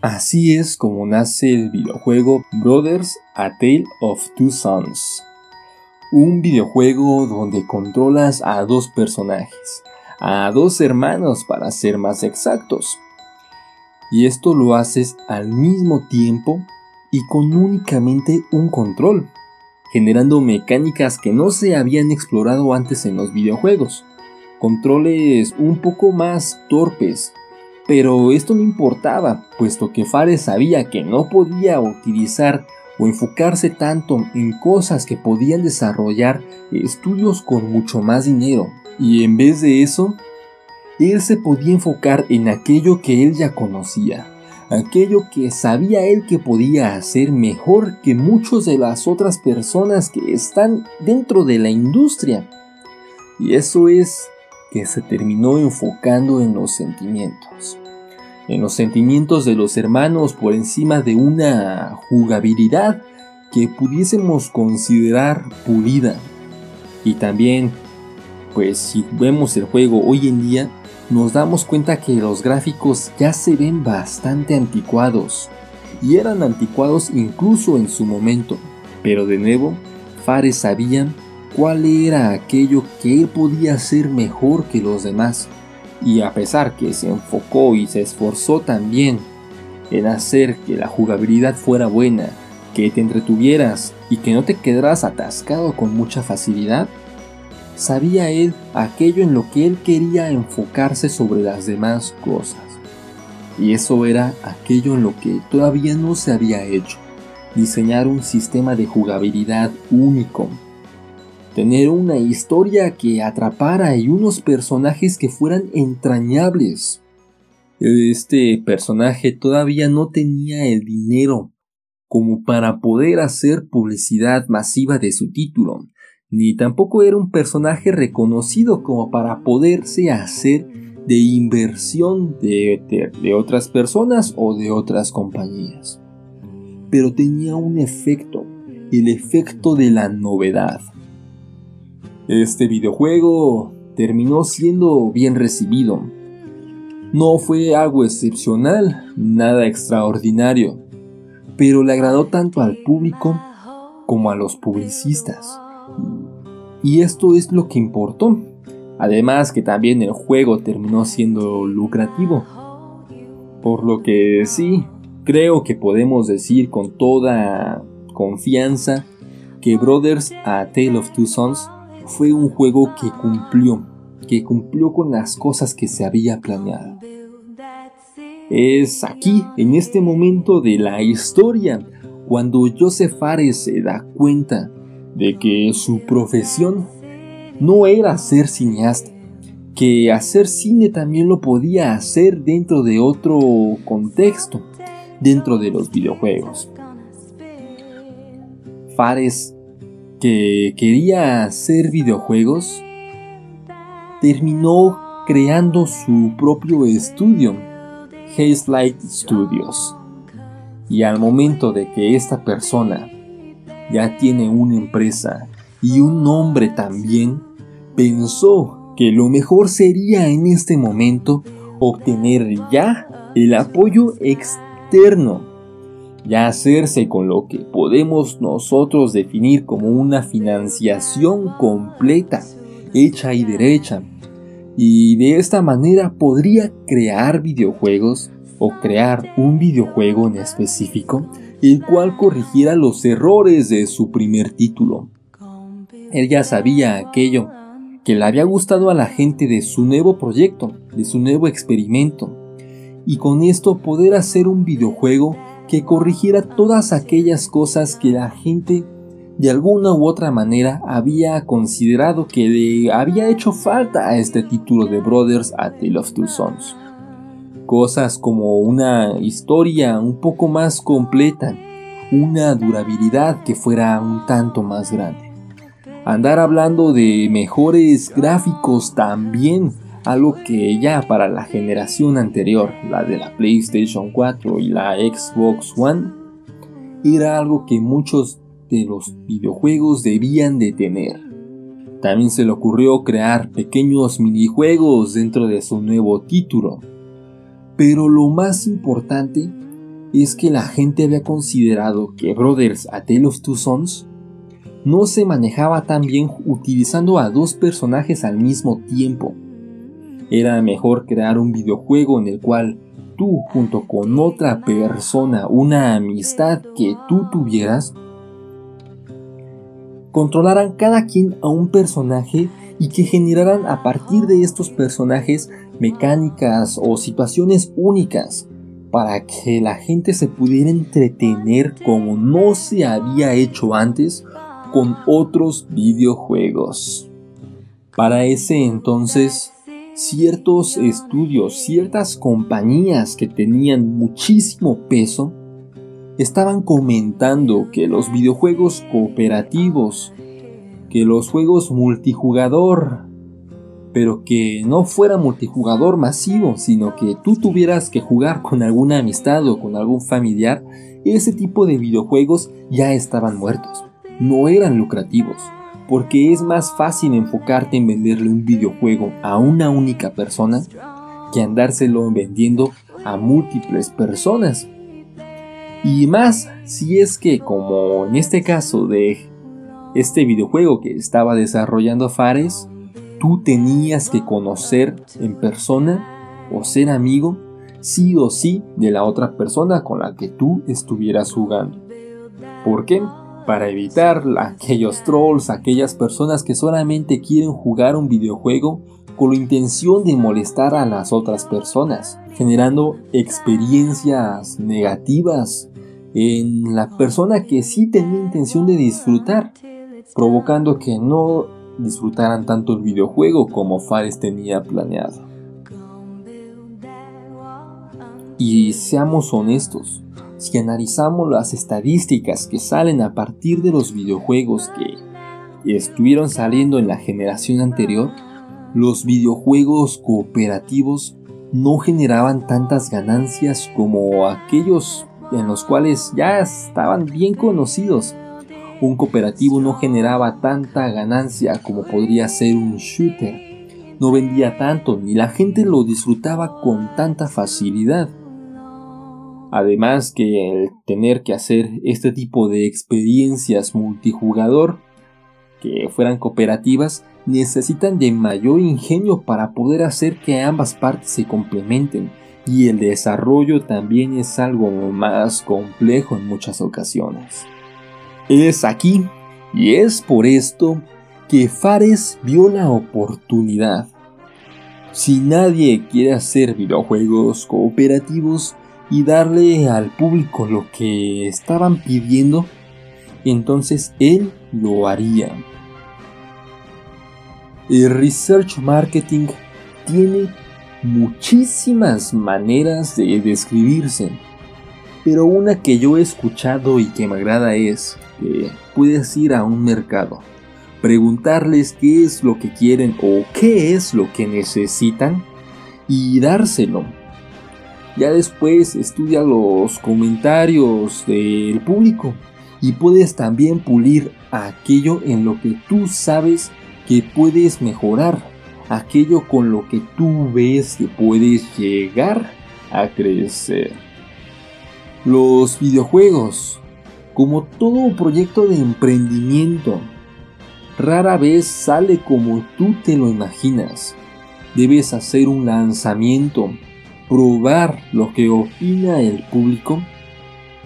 Así 0.00 0.54
es 0.54 0.76
como 0.76 1.04
nace 1.06 1.50
el 1.50 1.70
videojuego 1.70 2.44
Brothers 2.62 3.18
A 3.34 3.50
Tale 3.58 3.82
of 4.00 4.24
Two 4.36 4.52
Sons. 4.52 5.24
Un 6.12 6.40
videojuego 6.40 7.26
donde 7.26 7.66
controlas 7.66 8.40
a 8.40 8.64
dos 8.64 8.88
personajes, 8.94 9.82
a 10.20 10.52
dos 10.52 10.80
hermanos 10.80 11.44
para 11.48 11.72
ser 11.72 11.98
más 11.98 12.22
exactos. 12.22 12.96
Y 14.12 14.26
esto 14.26 14.54
lo 14.54 14.76
haces 14.76 15.16
al 15.26 15.48
mismo 15.48 16.06
tiempo 16.06 16.64
y 17.10 17.26
con 17.26 17.52
únicamente 17.52 18.44
un 18.52 18.68
control 18.68 19.28
generando 19.94 20.40
mecánicas 20.40 21.18
que 21.18 21.32
no 21.32 21.52
se 21.52 21.76
habían 21.76 22.10
explorado 22.10 22.74
antes 22.74 23.06
en 23.06 23.16
los 23.16 23.32
videojuegos. 23.32 24.04
Controles 24.58 25.54
un 25.56 25.78
poco 25.78 26.10
más 26.10 26.58
torpes, 26.68 27.32
pero 27.86 28.32
esto 28.32 28.56
no 28.56 28.62
importaba, 28.62 29.46
puesto 29.56 29.92
que 29.92 30.04
Fares 30.04 30.42
sabía 30.42 30.90
que 30.90 31.04
no 31.04 31.28
podía 31.28 31.78
utilizar 31.78 32.66
o 32.98 33.06
enfocarse 33.06 33.70
tanto 33.70 34.26
en 34.34 34.58
cosas 34.58 35.06
que 35.06 35.16
podían 35.16 35.62
desarrollar 35.62 36.42
estudios 36.72 37.40
con 37.40 37.70
mucho 37.70 38.00
más 38.02 38.24
dinero. 38.24 38.72
Y 38.98 39.22
en 39.22 39.36
vez 39.36 39.60
de 39.60 39.84
eso, 39.84 40.16
él 40.98 41.20
se 41.20 41.36
podía 41.36 41.72
enfocar 41.72 42.24
en 42.30 42.48
aquello 42.48 43.00
que 43.00 43.22
él 43.22 43.34
ya 43.34 43.54
conocía, 43.54 44.26
aquello 44.70 45.28
que 45.32 45.50
sabía 45.50 46.04
él 46.04 46.26
que 46.26 46.38
podía 46.38 46.94
hacer 46.94 47.32
mejor 47.32 48.00
que 48.02 48.14
muchas 48.14 48.64
de 48.64 48.78
las 48.78 49.06
otras 49.06 49.38
personas 49.38 50.10
que 50.10 50.32
están 50.32 50.84
dentro 51.00 51.44
de 51.44 51.58
la 51.58 51.70
industria. 51.70 52.48
Y 53.38 53.54
eso 53.54 53.88
es 53.88 54.28
que 54.70 54.86
se 54.86 55.02
terminó 55.02 55.58
enfocando 55.58 56.40
en 56.40 56.54
los 56.54 56.74
sentimientos. 56.76 57.78
En 58.48 58.60
los 58.60 58.74
sentimientos 58.74 59.44
de 59.44 59.54
los 59.54 59.76
hermanos 59.76 60.34
por 60.34 60.52
encima 60.52 61.00
de 61.00 61.14
una 61.14 61.98
jugabilidad 62.08 63.02
que 63.52 63.68
pudiésemos 63.68 64.50
considerar 64.50 65.44
pulida. 65.64 66.16
Y 67.04 67.14
también, 67.14 67.70
pues 68.52 68.78
si 68.78 69.04
vemos 69.12 69.56
el 69.56 69.64
juego 69.64 70.04
hoy 70.04 70.28
en 70.28 70.42
día, 70.42 70.70
nos 71.10 71.32
damos 71.32 71.64
cuenta 71.64 72.00
que 72.00 72.14
los 72.14 72.42
gráficos 72.42 73.12
ya 73.18 73.32
se 73.32 73.56
ven 73.56 73.84
bastante 73.84 74.54
anticuados. 74.54 75.50
Y 76.02 76.16
eran 76.16 76.42
anticuados 76.42 77.10
incluso 77.10 77.76
en 77.76 77.88
su 77.88 78.04
momento. 78.04 78.56
Pero 79.02 79.26
de 79.26 79.38
nuevo, 79.38 79.74
Fares 80.24 80.56
sabía 80.56 81.06
cuál 81.54 81.84
era 81.84 82.30
aquello 82.30 82.82
que 83.02 83.20
él 83.20 83.28
podía 83.28 83.74
hacer 83.74 84.08
mejor 84.08 84.64
que 84.64 84.80
los 84.80 85.02
demás. 85.02 85.48
Y 86.02 86.22
a 86.22 86.32
pesar 86.32 86.76
que 86.76 86.92
se 86.92 87.08
enfocó 87.08 87.74
y 87.74 87.86
se 87.86 88.00
esforzó 88.00 88.60
también 88.60 89.18
en 89.90 90.06
hacer 90.06 90.56
que 90.56 90.76
la 90.76 90.88
jugabilidad 90.88 91.54
fuera 91.54 91.86
buena, 91.86 92.30
que 92.74 92.90
te 92.90 93.00
entretuvieras 93.00 93.92
y 94.10 94.16
que 94.16 94.32
no 94.32 94.42
te 94.42 94.54
quedaras 94.54 95.04
atascado 95.04 95.74
con 95.74 95.96
mucha 95.96 96.22
facilidad, 96.22 96.88
sabía 97.76 98.30
él 98.30 98.54
aquello 98.72 99.22
en 99.22 99.34
lo 99.34 99.50
que 99.50 99.66
él 99.66 99.78
quería 99.84 100.30
enfocarse 100.30 101.08
sobre 101.08 101.42
las 101.42 101.66
demás 101.66 102.14
cosas. 102.22 102.60
Y 103.58 103.72
eso 103.72 104.04
era 104.06 104.34
aquello 104.42 104.94
en 104.94 105.02
lo 105.02 105.18
que 105.20 105.40
todavía 105.50 105.94
no 105.94 106.14
se 106.14 106.32
había 106.32 106.64
hecho, 106.64 106.98
diseñar 107.54 108.08
un 108.08 108.22
sistema 108.22 108.74
de 108.74 108.86
jugabilidad 108.86 109.70
único, 109.90 110.48
tener 111.54 111.88
una 111.88 112.16
historia 112.16 112.96
que 112.96 113.22
atrapara 113.22 113.96
y 113.96 114.08
unos 114.08 114.40
personajes 114.40 115.18
que 115.18 115.28
fueran 115.28 115.70
entrañables. 115.72 117.00
Este 117.78 118.60
personaje 118.64 119.32
todavía 119.32 119.88
no 119.88 120.08
tenía 120.08 120.66
el 120.66 120.80
dinero 120.80 121.52
como 122.08 122.44
para 122.44 122.80
poder 122.80 123.18
hacer 123.20 123.68
publicidad 123.68 124.46
masiva 124.48 124.98
de 124.98 125.10
su 125.10 125.32
título, 125.32 125.88
ni 126.34 126.54
tampoco 126.54 127.04
era 127.04 127.16
un 127.16 127.30
personaje 127.30 127.92
reconocido 127.92 128.82
como 128.82 129.10
para 129.10 129.44
poderse 129.44 130.10
hacer 130.10 130.66
de 131.06 131.14
inversión 131.14 132.36
de, 132.40 133.10
de, 133.22 133.34
otras 133.34 133.68
personas 133.68 134.34
o 134.36 134.56
de 134.56 134.72
otras 134.72 135.12
compañías. 135.12 136.00
Pero 136.90 137.12
tenía 137.12 137.54
un 137.54 137.78
efecto, 137.78 138.44
el 138.90 139.08
efecto 139.08 139.76
de 139.76 139.92
la 139.92 140.08
novedad. 140.08 140.80
Este 142.26 142.66
videojuego 142.66 143.72
terminó 143.94 144.42
siendo 144.42 145.12
bien 145.12 145.36
recibido. 145.36 146.02
No 147.12 147.38
fue 147.38 147.76
algo 147.76 148.04
excepcional, 148.04 149.12
nada 149.16 149.66
extraordinario, 149.68 150.80
pero 151.56 151.84
le 151.84 151.92
agradó 151.92 152.26
tanto 152.26 152.60
al 152.60 152.78
público 152.78 153.38
como 154.06 154.32
a 154.32 154.34
los 154.34 154.56
publicistas. 154.56 155.60
Y 156.84 157.00
esto 157.00 157.34
es 157.34 157.50
lo 157.50 157.66
que 157.66 157.78
importó. 157.78 158.38
Además 158.98 159.52
que 159.52 159.62
también 159.62 160.02
el 160.02 160.12
juego 160.12 160.58
terminó 160.58 161.06
siendo 161.06 161.66
lucrativo. 161.66 162.44
Por 163.62 163.84
lo 163.84 164.02
que 164.02 164.42
sí, 164.44 164.84
creo 165.24 165.64
que 165.64 165.74
podemos 165.74 166.26
decir 166.26 166.68
con 166.68 166.90
toda 166.90 167.82
confianza 168.12 169.06
que 169.62 169.78
Brothers 169.78 170.32
A 170.44 170.66
Tale 170.74 170.98
of 170.98 171.10
Two 171.12 171.24
Sons 171.26 171.70
fue 172.04 172.34
un 172.34 172.50
juego 172.50 172.94
que 173.00 173.10
cumplió, 173.10 173.86
que 174.28 174.44
cumplió 174.44 174.92
con 174.92 175.10
las 175.10 175.36
cosas 175.36 175.74
que 175.74 175.88
se 175.88 176.04
había 176.04 176.42
planeado. 176.42 176.98
Es 178.50 179.02
aquí, 179.04 179.42
en 179.56 179.74
este 179.74 180.02
momento 180.02 180.60
de 180.60 180.78
la 180.78 181.00
historia, 181.00 181.80
cuando 182.28 182.66
Joseph 182.78 183.18
Fares 183.18 183.64
se 183.64 183.80
da 183.80 184.04
cuenta 184.14 184.70
de 185.14 185.38
que 185.38 185.70
su 185.72 186.00
profesión 186.00 186.86
no 187.60 187.86
era 187.86 188.18
ser 188.18 188.48
cineasta, 188.48 189.10
que 189.74 190.12
hacer 190.12 190.46
cine 190.46 190.88
también 190.88 191.28
lo 191.28 191.40
podía 191.40 191.94
hacer 191.94 192.44
dentro 192.44 192.82
de 192.82 192.98
otro 192.98 193.40
contexto, 193.84 194.62
dentro 195.20 195.58
de 195.58 195.70
los 195.70 195.90
videojuegos. 195.90 196.70
Fares 198.96 199.54
que 200.20 200.74
quería 200.76 201.44
hacer 201.44 201.90
videojuegos, 201.90 202.82
terminó 204.20 204.98
creando 205.26 205.86
su 205.86 206.32
propio 206.38 206.84
estudio, 206.86 207.56
Light 208.66 209.00
Studios. 209.00 209.96
Y 210.88 211.02
al 211.02 211.18
momento 211.18 211.72
de 211.72 211.90
que 211.92 212.14
esta 212.14 212.44
persona 212.44 213.10
ya 213.92 214.16
tiene 214.16 214.48
una 214.48 214.76
empresa 214.76 215.46
y 215.82 216.00
un 216.00 216.22
nombre 216.22 216.68
también, 216.68 217.42
pensó 217.96 218.94
que 218.96 219.12
lo 219.12 219.28
mejor 219.28 219.68
sería 219.68 220.28
en 220.28 220.46
este 220.46 220.76
momento 220.76 221.42
obtener 221.78 222.54
ya 222.70 223.32
el 223.34 223.54
apoyo 223.54 224.14
externo 224.20 225.54
ya 226.26 226.46
hacerse 226.46 227.08
con 227.08 227.28
lo 227.28 227.46
que 227.48 227.58
podemos 227.58 228.40
nosotros 228.40 229.12
definir 229.12 229.66
como 229.66 229.88
una 229.88 230.22
financiación 230.22 231.54
completa, 231.58 232.42
hecha 232.94 233.34
y 233.34 233.44
derecha. 233.44 234.02
Y 234.76 235.16
de 235.16 235.36
esta 235.38 235.62
manera 235.62 236.14
podría 236.14 236.72
crear 236.86 237.42
videojuegos 237.42 238.30
o 238.58 238.70
crear 238.80 239.34
un 239.36 239.58
videojuego 239.58 240.26
en 240.26 240.36
específico, 240.38 241.26
el 241.72 241.84
cual 241.84 242.16
corrigiera 242.16 242.74
los 242.76 243.04
errores 243.04 243.68
de 243.68 243.86
su 243.86 244.10
primer 244.10 244.50
título. 244.50 245.08
Él 246.12 246.28
ya 246.28 246.44
sabía 246.44 246.96
aquello 246.96 247.48
que 248.04 248.14
le 248.14 248.24
había 248.24 248.44
gustado 248.44 248.90
a 248.90 248.94
la 248.94 249.06
gente 249.06 249.46
de 249.46 249.62
su 249.62 249.84
nuevo 249.84 250.18
proyecto, 250.18 250.72
de 250.94 251.04
su 251.04 251.18
nuevo 251.18 251.48
experimento, 251.48 252.36
y 253.06 253.16
con 253.16 253.42
esto 253.42 253.78
poder 253.78 254.14
hacer 254.14 254.46
un 254.46 254.64
videojuego 254.64 255.36
que 255.66 255.84
corrigiera 255.84 256.42
todas 256.42 256.92
aquellas 256.92 257.48
cosas 257.48 257.96
que 257.96 258.10
la 258.10 258.30
gente 258.30 258.84
de 259.38 259.50
alguna 259.50 259.92
u 259.92 260.06
otra 260.06 260.30
manera 260.30 260.82
había 260.86 261.44
considerado 261.46 262.26
que 262.26 262.48
le 262.48 262.92
había 262.92 263.28
hecho 263.30 263.52
falta 263.52 264.08
a 264.08 264.18
este 264.18 264.42
título 264.42 264.86
de 264.86 265.00
Brothers 265.00 265.52
a 265.58 265.70
Tale 265.70 265.98
of 265.98 266.12
Two 266.12 266.28
Sons. 266.28 266.76
Cosas 267.66 268.18
como 268.18 268.58
una 268.58 269.18
historia 269.20 269.98
un 269.98 270.20
poco 270.20 270.48
más 270.48 270.80
completa, 270.80 271.56
una 272.12 272.54
durabilidad 272.54 273.42
que 273.44 273.54
fuera 273.54 274.00
un 274.00 274.26
tanto 274.26 274.62
más 274.62 274.92
grande. 274.92 275.32
Andar 276.04 276.38
hablando 276.38 276.92
de 276.92 277.28
mejores 277.30 278.12
gráficos 278.14 278.94
también 278.94 279.72
algo 280.04 280.36
que 280.44 280.78
ya 280.78 281.02
para 281.02 281.28
la 281.28 281.44
generación 281.44 282.18
anterior, 282.18 282.70
la 282.90 283.04
de 283.04 283.16
la 283.16 283.34
PlayStation 283.36 284.10
4 284.12 284.58
y 284.58 284.68
la 284.68 284.96
Xbox 284.96 285.72
One, 285.76 286.12
era 287.04 287.38
algo 287.38 287.64
que 287.66 287.80
muchos 287.80 288.38
de 288.68 288.84
los 288.84 289.14
videojuegos 289.26 290.02
debían 290.02 290.58
de 290.58 290.72
tener. 290.72 291.20
También 292.02 292.30
se 292.30 292.44
le 292.44 292.50
ocurrió 292.50 293.02
crear 293.02 293.50
pequeños 293.50 294.20
minijuegos 294.20 295.14
dentro 295.14 295.46
de 295.46 295.62
su 295.62 295.80
nuevo 295.80 296.20
título. 296.20 296.80
Pero 297.76 298.08
lo 298.08 298.28
más 298.28 298.66
importante 298.66 299.50
es 300.12 300.36
que 300.36 300.50
la 300.50 300.62
gente 300.62 301.04
había 301.04 301.22
considerado 301.22 302.14
que 302.16 302.34
Brothers 302.34 302.88
A 302.92 303.04
Tale 303.04 303.26
of 303.26 303.40
Two 303.40 303.56
Sons 303.56 304.06
no 304.84 305.06
se 305.06 305.24
manejaba 305.24 305.84
tan 305.86 306.02
bien 306.02 306.30
utilizando 306.44 307.18
a 307.18 307.30
dos 307.30 307.54
personajes 307.54 308.24
al 308.24 308.38
mismo 308.38 308.80
tiempo. 308.88 309.34
Era 310.30 310.60
mejor 310.62 311.06
crear 311.06 311.38
un 311.38 311.52
videojuego 311.52 312.20
en 312.20 312.28
el 312.28 312.40
cual 312.40 312.78
tú 313.16 313.40
junto 313.52 313.86
con 313.86 314.18
otra 314.18 314.60
persona, 314.60 315.46
una 315.48 315.96
amistad 315.96 316.62
que 316.76 316.96
tú 317.08 317.28
tuvieras, 317.32 317.94
controlaran 320.12 320.72
cada 320.72 321.06
quien 321.06 321.36
a 321.42 321.48
un 321.48 321.68
personaje 321.68 322.48
y 322.78 322.88
que 322.88 323.04
generaran 323.04 323.66
a 323.66 323.82
partir 323.82 324.26
de 324.26 324.42
estos 324.42 324.70
personajes 324.70 325.50
mecánicas 325.78 326.78
o 326.82 326.96
situaciones 326.96 327.72
únicas 327.76 328.48
para 328.90 329.26
que 329.26 329.60
la 329.60 329.74
gente 329.74 330.14
se 330.14 330.28
pudiera 330.28 330.70
entretener 330.70 331.74
como 331.84 332.16
no 332.16 332.54
se 332.54 332.84
había 332.84 333.34
hecho 333.34 333.74
antes 333.74 334.24
con 334.72 334.96
otros 335.06 335.66
videojuegos. 335.70 337.10
Para 337.96 338.24
ese 338.24 338.64
entonces, 338.64 339.52
ciertos 339.94 340.76
estudios, 340.76 341.54
ciertas 341.54 342.16
compañías 342.16 343.16
que 343.16 343.28
tenían 343.28 343.96
muchísimo 343.96 344.78
peso, 344.88 345.32
estaban 346.18 346.62
comentando 346.62 347.68
que 347.72 347.86
los 347.86 348.12
videojuegos 348.12 348.84
cooperativos, 348.92 350.12
que 350.94 351.04
los 351.04 351.28
juegos 351.28 351.72
multijugador, 351.72 353.00
pero 353.92 354.22
que 354.22 354.62
no 354.64 354.84
fuera 354.84 355.16
multijugador 355.16 355.96
masivo, 355.96 356.56
sino 356.56 356.94
que 356.94 357.16
tú 357.24 357.34
tuvieras 357.34 357.90
que 357.90 358.00
jugar 358.00 358.42
con 358.42 358.62
alguna 358.62 359.00
amistad 359.00 359.44
o 359.48 359.58
con 359.58 359.74
algún 359.74 360.00
familiar, 360.00 360.62
ese 361.04 361.32
tipo 361.32 361.66
de 361.66 361.78
videojuegos 361.78 362.48
ya 362.70 362.92
estaban 362.92 363.36
muertos, 363.36 363.84
no 364.20 364.46
eran 364.46 364.78
lucrativos, 364.78 365.38
porque 365.88 366.32
es 366.32 366.42
más 366.42 366.72
fácil 366.76 367.12
enfocarte 367.14 367.76
en 367.76 367.88
venderle 367.88 368.28
un 368.28 368.44
videojuego 368.44 369.12
a 369.24 369.36
una 369.36 369.70
única 369.70 370.14
persona 370.14 370.62
que 371.32 371.42
andárselo 371.42 372.08
vendiendo 372.12 372.70
a 373.04 373.16
múltiples 373.16 373.90
personas. 373.90 374.68
Y 375.82 376.06
más 376.06 376.48
si 376.62 377.00
es 377.00 377.18
que 377.18 377.40
como 377.40 378.06
en 378.06 378.14
este 378.14 378.44
caso 378.44 378.86
de 378.86 379.33
este 379.94 380.24
videojuego 380.24 380.80
que 380.80 380.92
estaba 380.92 381.34
desarrollando 381.34 382.08
Fares, 382.08 382.68
tú 383.20 383.42
tenías 383.42 384.10
que 384.10 384.24
conocer 384.24 384.96
en 385.20 385.36
persona 385.36 386.46
o 386.52 386.64
ser 386.64 386.90
amigo 386.90 387.38
sí 387.80 388.16
o 388.16 388.30
sí 388.30 388.62
de 388.76 388.90
la 388.90 389.04
otra 389.04 389.36
persona 389.36 389.84
con 389.84 390.00
la 390.00 390.16
que 390.16 390.28
tú 390.28 390.62
estuvieras 390.66 391.32
jugando. 391.32 391.78
¿Por 392.64 392.86
qué? 392.86 393.02
Para 393.46 393.68
evitar 393.68 394.24
aquellos 394.38 395.04
trolls, 395.04 395.50
aquellas 395.50 395.94
personas 395.94 396.42
que 396.42 396.54
solamente 396.54 397.20
quieren 397.20 397.52
jugar 397.52 397.94
un 397.94 398.08
videojuego 398.08 398.80
con 399.16 399.30
la 399.30 399.36
intención 399.36 400.02
de 400.04 400.16
molestar 400.16 400.74
a 400.74 400.86
las 400.86 401.12
otras 401.12 401.44
personas, 401.44 402.18
generando 402.32 402.96
experiencias 403.12 404.58
negativas 404.58 405.68
en 406.14 406.74
la 406.74 406.88
persona 406.96 407.44
que 407.44 407.62
sí 407.62 407.90
tenía 407.90 408.20
intención 408.20 408.66
de 408.66 408.76
disfrutar, 408.76 409.52
provocando 410.14 410.78
que 410.78 410.98
no 410.98 411.46
disfrutaran 411.78 412.46
tanto 412.46 412.74
el 412.74 412.82
videojuego 412.82 413.48
como 413.48 413.80
Fares 413.80 414.20
tenía 414.20 414.62
planeado. 414.62 415.22
Y 418.38 418.72
seamos 418.72 419.32
honestos, 419.32 420.02
si 420.36 420.58
analizamos 420.58 421.30
las 421.30 421.54
estadísticas 421.54 422.46
que 422.46 422.58
salen 422.58 423.00
a 423.00 423.14
partir 423.14 423.62
de 423.62 423.70
los 423.70 423.92
videojuegos 423.92 424.70
que 424.70 425.74
estuvieron 425.76 426.28
saliendo 426.28 426.78
en 426.78 426.88
la 426.88 426.96
generación 426.96 427.60
anterior, 427.60 428.10
los 428.74 429.04
videojuegos 429.04 429.98
cooperativos 429.98 431.16
no 431.52 431.78
generaban 431.78 432.46
tantas 432.46 432.90
ganancias 432.90 433.70
como 433.76 434.26
aquellos 434.26 435.06
en 435.32 435.46
los 435.46 435.64
cuales 435.64 436.12
ya 436.16 436.40
estaban 436.40 437.06
bien 437.06 437.34
conocidos 437.34 438.14
un 438.80 438.96
cooperativo 438.96 439.60
no 439.60 439.74
generaba 439.74 440.40
tanta 440.40 440.88
ganancia 440.90 441.60
como 441.62 441.84
podría 441.84 442.28
ser 442.28 442.56
un 442.56 442.76
shooter. 442.76 443.96
No 444.00 444.12
vendía 444.12 444.58
tanto 444.58 444.98
ni 444.98 445.14
la 445.14 445.28
gente 445.28 445.64
lo 445.64 445.84
disfrutaba 445.84 446.60
con 446.60 446.90
tanta 446.96 447.28
facilidad. 447.28 448.08
Además 449.52 450.12
que 450.12 450.50
el 450.50 450.70
tener 450.84 451.22
que 451.22 451.32
hacer 451.32 451.70
este 451.84 452.10
tipo 452.10 452.48
de 452.48 452.66
experiencias 452.66 453.74
multijugador 453.74 454.80
que 455.60 455.88
fueran 455.88 456.18
cooperativas 456.18 457.04
necesitan 457.24 457.98
de 457.98 458.10
mayor 458.10 458.60
ingenio 458.60 459.22
para 459.22 459.52
poder 459.52 459.82
hacer 459.82 460.18
que 460.18 460.42
ambas 460.42 460.74
partes 460.74 461.10
se 461.10 461.24
complementen 461.24 462.10
y 462.46 462.68
el 462.68 462.78
desarrollo 462.78 463.62
también 463.62 464.18
es 464.18 464.38
algo 464.38 464.70
más 464.90 465.42
complejo 465.42 466.16
en 466.16 466.26
muchas 466.26 466.60
ocasiones. 466.60 467.46
Es 468.28 468.64
aquí 468.64 469.04
y 469.52 469.74
es 469.74 470.00
por 470.00 470.24
esto 470.24 470.80
que 471.28 471.48
Fares 471.48 472.18
vio 472.22 472.48
la 472.48 472.70
oportunidad. 472.70 473.86
Si 474.92 475.18
nadie 475.18 475.86
quiere 475.90 476.14
hacer 476.14 476.54
videojuegos 476.54 477.44
cooperativos 477.44 478.56
y 478.90 479.02
darle 479.02 479.68
al 479.68 479.90
público 479.90 480.46
lo 480.46 480.70
que 480.72 481.28
estaban 481.28 481.82
pidiendo, 481.82 482.46
entonces 483.26 483.92
él 483.98 484.32
lo 484.52 484.88
haría. 484.88 485.32
El 487.68 487.90
research 487.90 488.58
marketing 488.58 489.26
tiene 489.86 490.28
muchísimas 490.82 492.14
maneras 492.14 492.96
de 492.96 493.20
describirse, 493.20 494.10
pero 495.04 495.26
una 495.26 495.60
que 495.60 495.78
yo 495.78 495.98
he 495.98 496.02
escuchado 496.02 496.78
y 496.78 496.86
que 496.86 497.06
me 497.06 497.16
agrada 497.16 497.54
es 497.54 497.98
puedes 498.74 499.16
ir 499.16 499.34
a 499.34 499.44
un 499.44 499.64
mercado, 499.64 500.20
preguntarles 500.80 501.72
qué 501.72 502.04
es 502.04 502.22
lo 502.22 502.38
que 502.38 502.52
quieren 502.52 502.96
o 503.02 503.24
qué 503.32 503.74
es 503.74 503.94
lo 503.94 504.12
que 504.12 504.26
necesitan 504.26 505.24
y 505.88 506.20
dárselo. 506.20 506.84
Ya 507.96 508.10
después 508.10 508.74
estudia 508.74 509.22
los 509.22 509.78
comentarios 509.78 511.04
del 511.06 511.60
público 511.60 512.14
y 512.60 512.72
puedes 512.72 513.14
también 513.14 513.60
pulir 513.60 514.10
aquello 514.30 515.00
en 515.04 515.24
lo 515.24 515.40
que 515.40 515.56
tú 515.68 515.86
sabes 515.86 516.50
que 516.88 517.02
puedes 517.02 517.62
mejorar, 517.62 518.18
aquello 518.68 519.28
con 519.28 519.52
lo 519.52 519.68
que 519.68 519.80
tú 519.96 520.32
ves 520.32 520.76
que 520.76 520.88
puedes 520.88 521.56
llegar 521.56 522.30
a 522.72 522.88
crecer. 522.88 523.72
Los 525.04 525.60
videojuegos 525.60 526.60
como 527.14 527.44
todo 527.44 527.94
proyecto 527.96 528.46
de 528.46 528.56
emprendimiento, 528.56 529.80
rara 530.78 531.16
vez 531.16 531.46
sale 531.46 532.00
como 532.00 532.44
tú 532.58 532.74
te 532.84 532.96
lo 532.96 533.08
imaginas. 533.08 533.94
Debes 534.54 534.92
hacer 534.92 535.28
un 535.28 535.46
lanzamiento, 535.46 536.50
probar 537.08 537.78
lo 537.92 538.12
que 538.12 538.28
opina 538.28 539.00
el 539.00 539.24
público, 539.24 539.82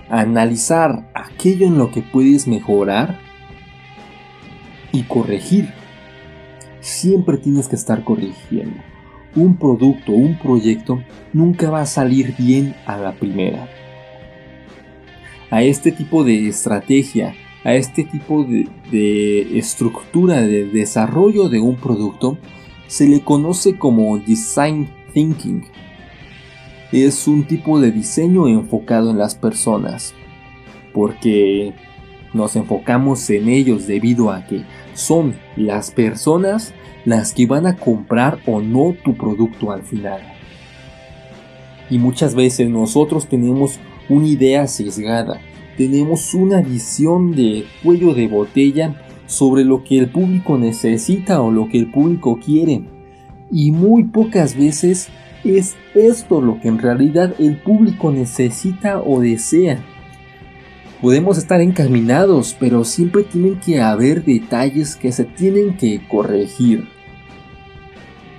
analizar 0.08 1.10
aquello 1.14 1.66
en 1.66 1.78
lo 1.78 1.90
que 1.90 2.00
puedes 2.00 2.48
mejorar 2.48 3.18
y 4.90 5.02
corregir. 5.02 5.72
Siempre 6.80 7.36
tienes 7.36 7.68
que 7.68 7.76
estar 7.76 8.04
corrigiendo. 8.04 8.76
Un 9.36 9.56
producto, 9.56 10.12
un 10.12 10.38
proyecto 10.38 11.02
nunca 11.34 11.68
va 11.68 11.82
a 11.82 11.86
salir 11.86 12.34
bien 12.38 12.74
a 12.86 12.96
la 12.96 13.12
primera 13.12 13.68
a 15.50 15.62
este 15.62 15.92
tipo 15.92 16.24
de 16.24 16.48
estrategia, 16.48 17.34
a 17.64 17.74
este 17.74 18.04
tipo 18.04 18.44
de, 18.44 19.58
estructura 19.58 20.42
de 20.42 20.66
desarrollo 20.66 21.48
de 21.48 21.60
un 21.60 21.76
producto, 21.76 22.38
se 22.86 23.06
le 23.06 23.20
conoce 23.20 23.76
como 23.76 24.18
design 24.18 24.88
thinking. 25.12 25.64
Es 26.92 27.28
un 27.28 27.44
tipo 27.44 27.80
de 27.80 27.90
diseño 27.90 28.48
enfocado 28.48 29.10
en 29.10 29.18
las 29.18 29.34
personas, 29.34 30.14
porque 30.94 31.74
nos 32.32 32.56
enfocamos 32.56 33.28
en 33.30 33.48
ellos 33.48 33.86
debido 33.86 34.30
a 34.30 34.46
que 34.46 34.64
son 34.94 35.34
las 35.56 35.90
personas 35.90 36.74
las 37.04 37.32
que 37.32 37.46
van 37.46 37.66
a 37.66 37.76
comprar 37.76 38.38
o 38.46 38.60
no 38.60 38.94
tu 39.02 39.14
producto 39.14 39.70
al 39.70 39.82
final. 39.82 40.20
Y 41.90 41.98
muchas 41.98 42.34
veces 42.34 42.68
nosotros 42.68 43.26
tenemos 43.26 43.78
una 44.08 44.26
idea 44.26 44.66
sesgada. 44.66 45.40
Tenemos 45.76 46.34
una 46.34 46.60
visión 46.60 47.34
de 47.34 47.64
cuello 47.82 48.14
de 48.14 48.28
botella 48.28 48.94
sobre 49.26 49.64
lo 49.64 49.84
que 49.84 49.98
el 49.98 50.08
público 50.08 50.58
necesita 50.58 51.40
o 51.40 51.50
lo 51.50 51.68
que 51.68 51.78
el 51.78 51.90
público 51.90 52.38
quiere. 52.44 52.82
Y 53.50 53.70
muy 53.70 54.04
pocas 54.04 54.56
veces 54.56 55.08
es 55.44 55.76
esto 55.94 56.40
lo 56.40 56.60
que 56.60 56.68
en 56.68 56.78
realidad 56.78 57.34
el 57.38 57.56
público 57.58 58.10
necesita 58.10 59.00
o 59.00 59.20
desea. 59.20 59.80
Podemos 61.00 61.38
estar 61.38 61.60
encaminados, 61.60 62.56
pero 62.58 62.82
siempre 62.82 63.22
tienen 63.22 63.60
que 63.60 63.80
haber 63.80 64.24
detalles 64.24 64.96
que 64.96 65.12
se 65.12 65.24
tienen 65.24 65.76
que 65.76 66.02
corregir. 66.08 66.88